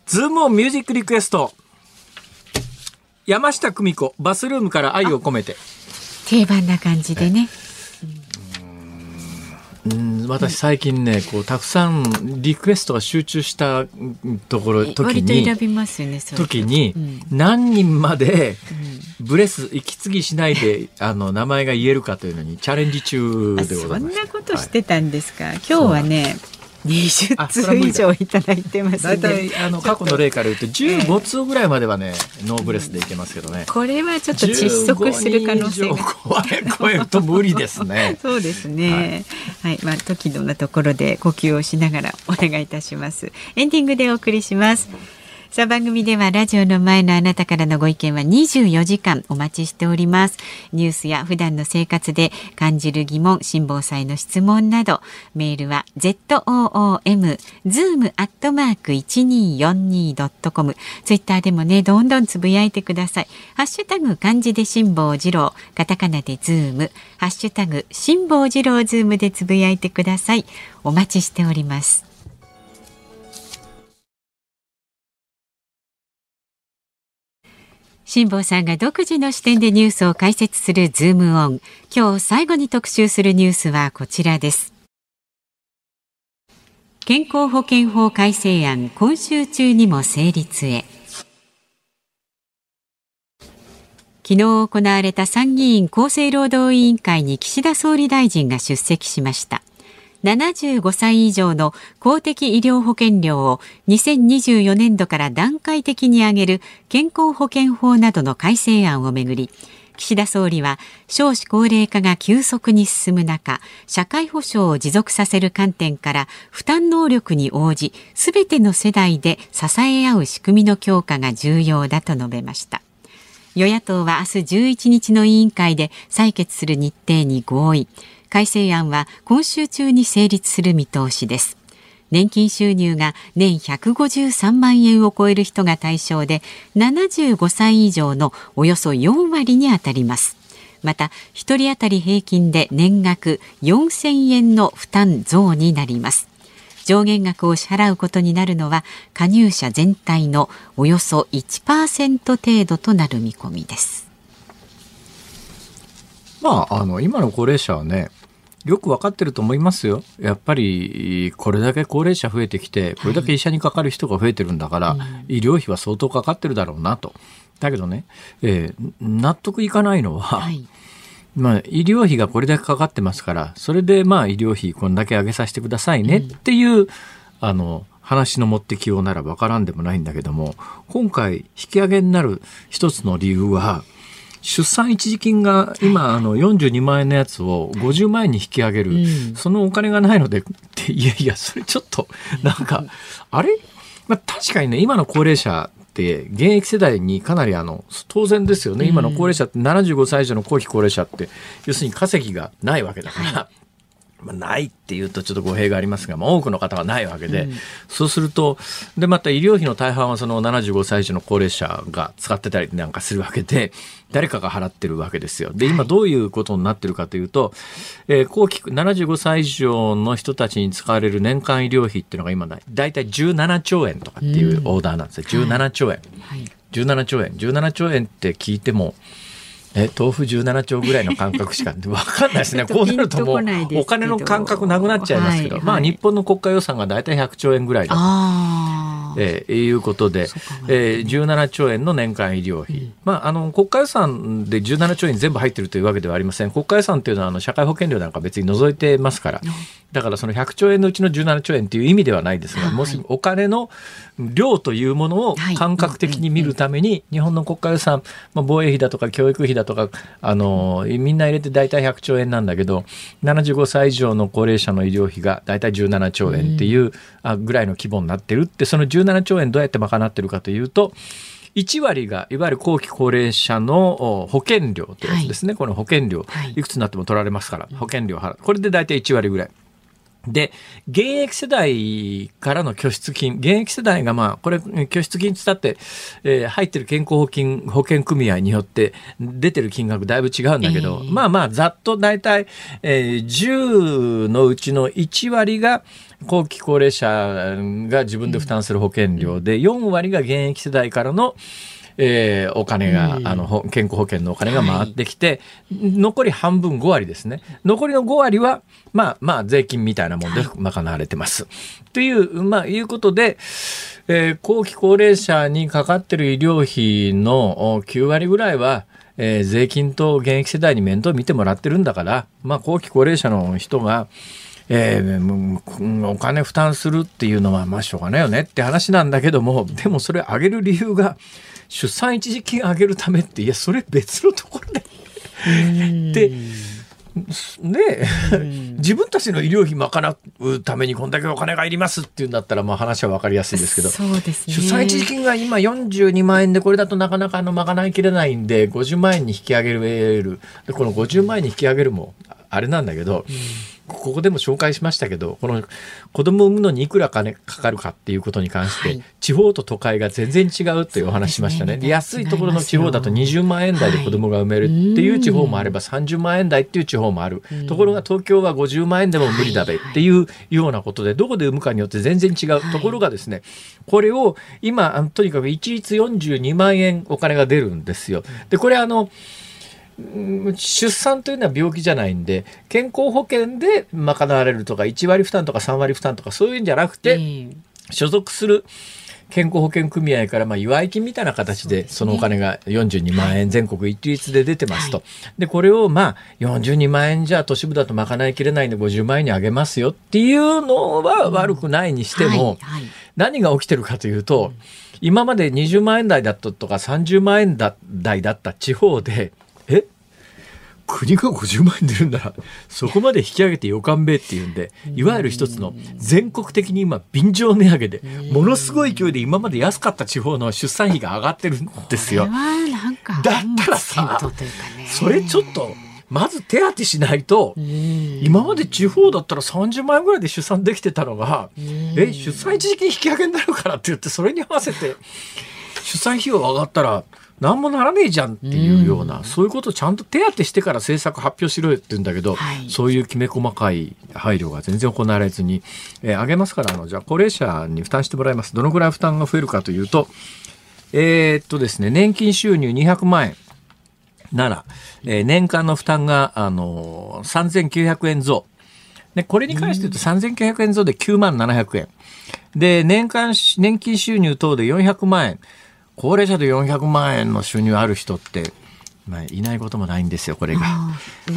[0.07, 1.53] ズームオンミュージックリクエスト。
[3.27, 5.57] 山下久美子バスルームから愛を込めて。
[6.29, 7.49] 定番な感じでね、
[9.87, 12.05] うん私最近ねこうたくさん
[12.41, 13.87] リクエストが集中した
[14.49, 16.95] ところ時に選びますよね時に、
[17.31, 18.57] 何人まで
[19.21, 24.15] ブレス息継ぎしないで あの名前が言えるかというのにチャレンジ中でございます。
[24.15, 26.37] そんなことしてたんですか、はい、今日はね
[26.89, 32.15] 20通以上いただいてます大体あの過去の例から言うと15通ぐらいまではね、
[32.47, 33.67] ノーブレスでいけますけどね。
[33.69, 35.97] これはちょっと窒息する可能性が。
[36.79, 38.19] 超えると無理ですね。
[38.23, 39.25] そうですね。
[39.63, 43.33] はい、はい、まあ時のなところで呼吸をしながらお願いいたします。
[43.57, 45.18] エンディングでお送りします、うん
[45.51, 50.37] さあ番組ではラジオの前のあなたからのご意見は24時間お待ちしております。
[50.73, 55.01] ニュースや普段の生活で感じる疑問辛抱祭の質問など
[55.35, 63.29] メールは zoom zoom アットマーク 1242.com ツイッターでもねどんどんつぶやいてください。
[63.55, 65.55] ハッシュタグ漢字で辛坊治郎。
[65.75, 66.93] カタカナでズーム。
[67.17, 70.45] ハッシュタグ辛坊治郎ズームでつぶやいてください。
[70.85, 72.08] お待ちしております。
[78.11, 81.61] 辛坊さんが独自の視点でニュースを解説するズームオン。
[81.95, 84.73] 今日最後に特集するニュースはこちらです。
[87.01, 90.87] 健康保険法改正案、今週中にも成立へ。
[94.23, 99.63] 昨日行われた参議院厚生労働委員会に岸田総理大臣が出席しました。
[100.25, 109.51] 75歳以上の公的医療保険料を2024年度から段階的に上げる健康保険法などの改正案をめぐり
[109.97, 122.81] 岸田総理は少子高齢化が急速に進む中社会保障を持続させる観点から負担能力に応じすべての世代で支え合う仕組みの強化が重要だと述べました。
[123.55, 127.89] 与野党は明日11日の委員会で採決する日程に合意。
[128.31, 131.57] 改正案は今週中に成立する見通しです。
[132.11, 136.43] 年金収入が年153万円を超える人が対象で
[136.77, 140.37] 75歳以上のおよそ4割にあたります。
[140.83, 146.29] また1人当たり平均で年額4000円の負担増になります。
[146.85, 150.49] 上限額を支払うことになるのは加入者全体の
[150.79, 154.09] およそ1%程度となる見込みです。
[156.41, 158.11] まあ、あの今の高齢者はね
[158.69, 160.05] よく分かってると思いますよ。
[160.21, 167.15] やっぱり、これだけ高齢者増えてきて、これだけ医者にかかる人が増えてるんだから、はい、医療費は相当かかってるだろうなと。
[167.61, 168.05] だけどね、
[168.43, 170.69] えー、納得いかないのは、はい、
[171.35, 176.87] まあ、医療費がこれだけかかってますから、それでまあ医療費こんだけ上げさせてくださいねっていう、うん、
[177.41, 180.55] あの、話の持ってきようなら分からんでもないんだけども、
[180.89, 183.83] 今回引き上げになる一つの理由は、
[184.49, 190.43] 出産一時金が今あの42万円のやつを50万円に引き上げる、うん、そのお金がないのでっ
[190.75, 192.09] ていやいやそれちょっと
[192.43, 192.85] なんか
[193.31, 193.59] あれ、
[194.07, 198.87] まあ、確かにね今の高齢者って現役世代にかなりあの当然ですよね。
[198.87, 201.29] 今の高齢者って75歳以上の後期高齢者って
[201.67, 203.49] 要するに稼ぎがないわけだから、
[204.21, 207.53] まあ、ないっていうとちょっと語弊がありますが、まあ、多くの方はないわけで、うん、
[207.89, 208.59] そうすると
[208.97, 213.73] でまた医療費の大半はその75歳以上の高齢者が使ってたりなんかするわけで
[214.11, 215.51] 誰かが払ってるわけですよ。
[215.55, 217.53] で今どういうことになってるかというと、
[218.09, 227.33] えー、後期75歳以上の人たちに使われる年間医療費っていうのが今大体17兆円とかっていうオーダーなんですよ、うん、17兆円、はい、17兆円。
[227.33, 228.95] 17兆円って聞いても
[229.75, 232.65] え豆腐17兆ぐらいの感覚しか分かんないですね。
[232.71, 238.99] こうなるともうお金の感覚なくなっちゃいますけど、まあ日本の国家予算が大体100兆円ぐらいだと。
[239.17, 240.29] えー、いうことで、
[240.69, 246.51] えー、17兆円の年間医療費、うん、まあ、あの国家予算で17兆円全部入っているというわけではありません。
[246.51, 249.41] 国家予算というのはあの社会保険料なんか別に除いてますから、
[249.93, 253.71] だからその100兆円のうちの17兆円という意味ではないですが、はい、もしお金の
[254.19, 258.03] 量というものを感覚的に見るために、日本の国家予算、
[258.35, 259.89] まあ、防衛費だとか教育費だとか
[260.21, 262.85] あのみんな入れて大体100兆円なんだけど
[263.23, 266.93] 75歳以上の高齢者の医療費が大体17兆円っていう、
[267.23, 270.93] あぐらいの規模になってるってその17兆円どうやって賄ってるかというと
[271.55, 276.25] 1割がいわゆる後期高齢者の保険料というやつですね、はい、この保険料、
[276.57, 276.63] い。
[276.63, 278.39] くつになっても取られますから、保険料払う。
[278.41, 279.51] これで大体1割ぐらい。
[280.33, 280.53] で、
[280.89, 285.77] 現役世代からの拠出金、現役世代がまあ、これ、拠出金つって、
[286.25, 292.47] えー、入ってる健康保険、保険組合によって出てる金額だいぶ違うんだけど、えー、まあまあ、ざっと大体、
[292.83, 295.83] えー、10のうちの1割が、
[296.27, 297.07] 後期高齢者
[297.89, 301.37] が自分で負担する保険料で、4割が現役世代からの、
[302.01, 305.41] えー、お金が、あの、健康保険のお金が回ってきて、
[305.71, 307.43] はい、残り半分5割ですね。
[307.65, 311.43] 残りの5割は、まあ、まあ、税金みたいなもんで賄われてます。
[311.43, 313.37] はい、という、まあ、いうことで、
[314.07, 318.85] えー、後期高齢者にかかってる医療費の9割ぐらいは、
[319.17, 324.07] えー、税金と現役世代に面倒見てもらってるんだから、まあ、後期高齢者の人が、
[324.69, 331.17] えー、お金負担するっていうのはまあしょうがないよねって話なんだけどもでもそれ上げる理由が
[331.69, 334.83] 出産一時金上げるためっていやそれ別のところで
[336.13, 336.33] で
[337.61, 338.09] ね、
[338.79, 352.15] 自分たちの医療費賄うためにこんだけお金がいりますっていうんだったらまあ話は分かりやすいですけどそうです、ね、出産一時金が今42万円でこれだとなかなかあの賄いきれないんで50万円に引き上げるでこの50万円に引き上げるも
[352.51, 353.35] あれなんだけど、うん
[353.89, 355.65] ここでも紹介しましたけどこの
[356.13, 367.43] 子供を産むのにいくら金かかるかっていうことに関して、はい、地方と都会が全然違うというお話しましたね、ね、安いところの地方だと20万円台で子供が産めるっていう地方もあれば30万円台っていう地方もある。
[367.67, 372.73] ところが東京は50万円でも無理だべっていうようなことでどこで産むかによって全然違う。
[372.73, 373.43] ところがですね
[373.87, 378.23] これを今とにかく一律42万円お金が出るんですよ。
[378.51, 379.11] でこれあの
[380.55, 387.49] 出産というのは病気じゃないんで健康保険で賄われるとか1割負担とか3割負担とかそういうんじゃなくて、
[387.91, 388.65] 所属する
[389.31, 395.03] 健康保険組合からまあ祝い金みたいな形でそのお金が42万円全国一律で出てますと。
[395.37, 402.59] でこれをまあ42万円じゃ都市部だと賄いきれないんで50万円にあげますよっていうのは悪くないにしても
[403.17, 404.53] 何が起きてるかというと
[405.01, 409.48] 今まで20万円台だったとか30万円台だった地方でえ
[410.89, 412.35] 国が50万円出るんなら
[412.69, 422.27] そこまで引き上げてよかんべっていうんでいわゆる一つの全国的に今便乗値上げでものすごい勢いで今まで安かった地方の出産費が上がってるんですよ。
[423.23, 424.19] だったらさ、
[424.87, 425.75] それちょっと
[426.09, 427.55] まず手当てしないと
[428.23, 434.97] 今まで地方だったら30万円ぐらいで出産できてたのがえ出産一時金引き上げになるからって言ってそれに合わせて
[435.83, 437.05] 出産費用上がったら
[437.41, 445.63] 何もならねえじゃんっていうような、うん、そういうことをちゃんと手当てしてから政策発表しろよって言うんだけど、はい、そういうきめ細かい配慮が全然行われずに、
[446.03, 450.09] えー、上げますからあのじゃあ高齢者に負担してもらいますどのぐらい負担が増えるかというと
[450.93, 453.37] えー、っとですね年金収入200万円
[454.33, 454.65] なら、
[455.05, 458.47] えー、年間の負担が、あのー、3900円増。
[459.15, 461.89] で、これに関して言うと3900円増で9万700円。
[462.55, 465.41] で、年間、年金収入等で400万円。
[465.99, 468.53] 高齢者で400万円の収入ある人って、
[469.09, 470.63] まあ、いないこともないんですよ、これが。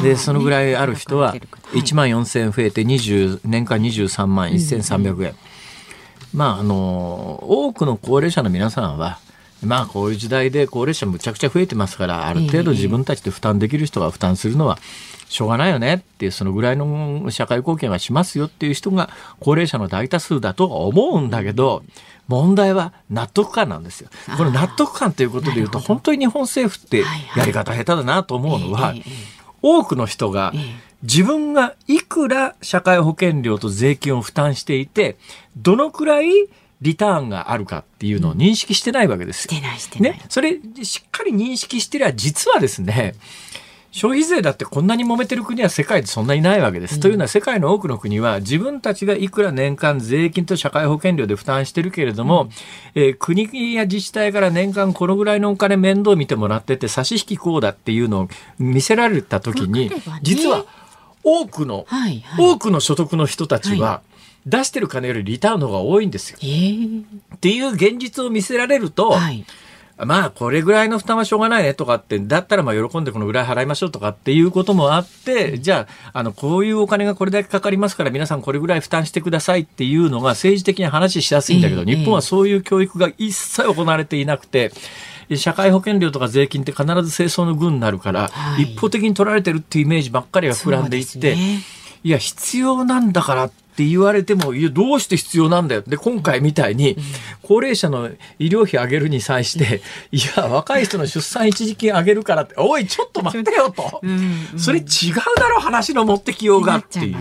[0.03, 1.33] で、そのぐらいある人は、
[1.73, 5.35] 1万4000円増えて20、年間23万1300円。
[6.33, 9.19] まあ、あの、多くの高齢者の皆さんは、
[9.63, 14.79] まあこういう時代で高齢者むちゃくちゃ増えてますからある程度自分たちで負担できる人が負担するのは
[15.31, 19.09] しょうがないよねっていうそのぐらいの社会貢献はしますよっていう人が
[19.39, 21.83] 高齢者の大多数だと思うんだけど
[22.27, 24.09] 問題は納得感なんですよ。
[24.37, 27.05] この納得感ということでいうと本当に日本政府って
[27.37, 28.93] やり方下手だなと思うのは
[29.61, 30.51] 多くの人が
[31.01, 35.15] 自分がいくら社会保険料と税金を負担していて
[35.55, 36.27] どのくらい
[36.81, 39.51] リターンがあるかっていうのを認識してないわけですよ。
[39.51, 40.11] してないしてない。
[40.13, 40.25] ね。
[40.29, 43.13] それしっかり認識してりゃ実はですね、
[43.91, 46.95] 消費税だってこんなに揉めてる国は世界でそんなにないわけです。
[46.95, 52.49] うん、というのは世界の多くの国は自分たちがいくら年間税金と社会保険料で負担してるけれども、うん、
[52.95, 60.65] えー、国や自治体から年間このぐらいのお金面倒見てもらってて差し引きこうだっていうのを見せられた時に、ね、実は
[61.23, 64.11] 多くの、はいはい、多くの所得の人たちは、はい。
[64.43, 66.39] 出してる金よりリターンの方が多いんですよ。
[66.41, 67.03] えー、
[67.35, 69.45] っていう現実を見せられると、はい、
[70.05, 84.71] まあこれぐらいの負担はしょうがないねとかってだったらまあ喜んでこのぐらい払いましょうとかっていうこともあってじゃああのこういうお金がこれだけかかりますから皆さんこれぐらい負担してくださいっていうのが政治的に話しやすいんだけど、日本はそういう教育が一切行われていなくて。
[85.37, 91.37] 社会保険料とか税金って必ず清掃の軍になるから、一方的に取られてるっていうイメージばっかりが膨らんでいって、
[92.03, 95.83] いや必要なんだからって言われても、いや、どうして必要なんだよ。
[95.87, 96.97] で、今回みたいに、
[97.41, 99.81] 高齢者の医療費上げるに際して、
[100.11, 104.01] いや、若い人の出産一時金上げるからって、おい、ちょっと待ってよと。
[104.57, 104.85] それ違う
[105.37, 107.17] だろ、話の持ってきようがっていう。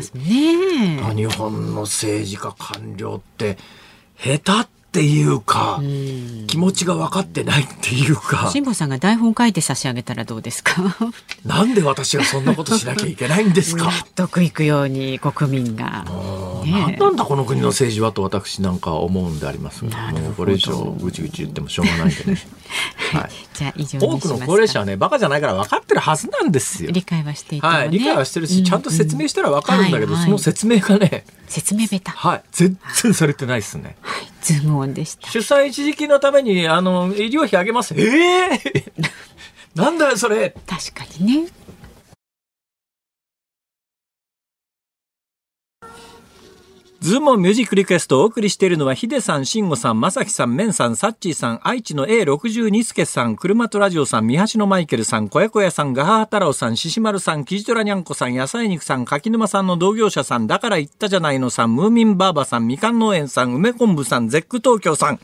[1.14, 3.57] 日本の政治家官僚って、
[4.18, 5.80] 下手っっていうか、
[6.49, 8.51] 気持ちが分かってないっていうか。
[8.53, 10.97] 辛坊さんが台本書いて差し上げたらどうですか？
[11.45, 13.84] なんで私がそんなことしなきゃいけないんですか？
[13.84, 16.05] 納得いくように国民が。
[16.64, 22.36] ね、なんだこの国の政治はと私なんか思うんでありますが、もうこれ以上ぐちぐち言ってもしょうがないんでね。
[23.14, 23.30] はい。
[23.55, 26.91] じゃあ以上多くの高齢者はねバカじゃないから分かってるはずなんですよ。
[26.91, 31.24] 理解はしていて、ね、はい、理解はしてるし、ちゃんと説明したら分かるんだけど、その説明がね。
[31.47, 32.12] 説明ベタ。
[32.12, 33.97] はい、全然されてないですね。
[34.03, 35.30] はい、ズームオンでした。
[35.30, 37.95] 出産一時金のためにあの医療費上げます。
[37.97, 39.11] ええー、
[39.74, 40.55] なんだよそれ。
[40.66, 41.49] 確かにね。
[47.01, 65.21] ズームミュージックリクエストをお送りしているのは、ヒデさん、シンゴさん、まさきさん、メンさん、サッチーさん、愛知の A62 助さん、車とラジオさん、三橋のマイケルさん、小屋小屋さん、ガハハ太郎さん、シシマルさん、キジトラニャンコさん、野菜肉さん、柿沼さんの同業者さん、だから言ったじゃないのさん、ムーミンバーバさん、みかん農園さん、梅昆布さん、ゼック東京さん。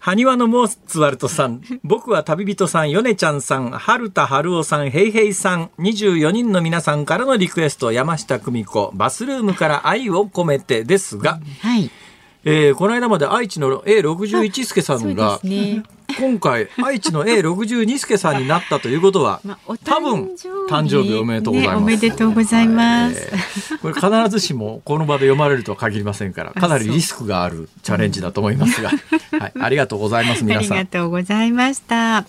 [0.00, 11.90] 埴輪のモーツワルトさん、僕は旅人さん、ヨネちゃんさん、春田春夫さん、ヘイヘイさん、24人の皆さんからのリクエスト、山下久美子、バスルームから愛を込めてですが、はい。
[12.44, 15.82] えー、この間まで愛知の A61 助さんが、ね、
[16.18, 20.30] 今回愛知の A62 助さんになったということは、 まあ、多分
[20.68, 28.90] 誕生日おめでとうございます、ね、おめでとうございます、これ必ずしもこの場で読まれるとは限りませんからかなりリスクがあるチャレンジだと思いますが、
[29.38, 30.78] はい、ありがとうございます皆さん。
[30.78, 32.24] ありがとうございました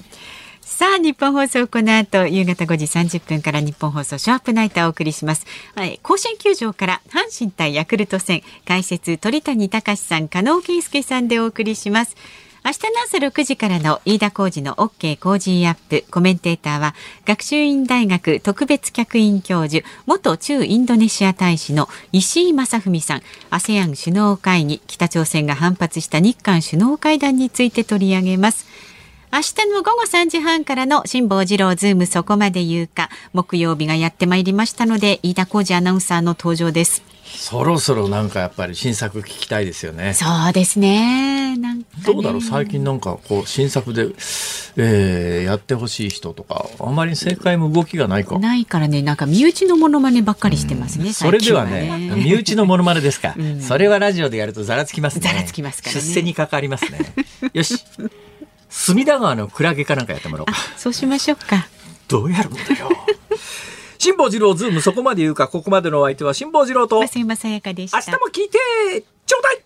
[0.70, 5.46] さあ、日本放送この後、夕方5時30分から日本放送シャープナイターをお送りします。
[5.76, 12.16] はい、甲子園球場から阪神対ヤクルト戦、解説鳥谷隆さん、加納圭介さんでお送りします。
[12.64, 16.94] 明日の朝6時からの飯田浩二の OK 工事アップコメンテーターは
[17.26, 28.68] 学習院大学特別客員教授元駐インドネシア大使の石井正文さん ASEAN 首脳会議北朝鮮が反発した日韓首脳会談について取り上げます
[29.32, 40.16] 明日の午後3時半からの辛坊治郎ズームそこまで言うか木曜日がやってまいりましたので飯田浩二アナウンサーの登場ですそろそろなんかやっぱり新作聞きたいですよね。
[40.16, 41.56] そうですね。
[41.58, 42.42] なんか、ね、どうだろう？
[42.42, 44.08] 最近なんかこう新作で、
[44.78, 48.40] えー、やってほしい人とかあんまり正解も動きがないか。
[48.40, 51.06] ないからねなんか身内のモノマネばっかりしてますね。
[51.06, 55.22] ねそれではね身内のモノマネですか、 うん、それはラジオでやるとざらつきますね。
[55.22, 56.02] ざらつきますからね。
[56.02, 57.00] 出世にかかりますね。
[57.54, 57.78] よし。
[58.70, 60.54] 隅田川のクラゲかなんかやってもらおうか。
[60.78, 61.68] そうしましょうか。
[62.08, 62.90] どうやるんだよ。
[63.98, 67.02] 辛坊治郎ズームそこまで言うか、ここまでのお相手は辛坊治郎と。
[67.02, 67.98] 増山さやかでした。
[67.98, 68.58] 明日も聞いて
[69.26, 69.62] ちょうだい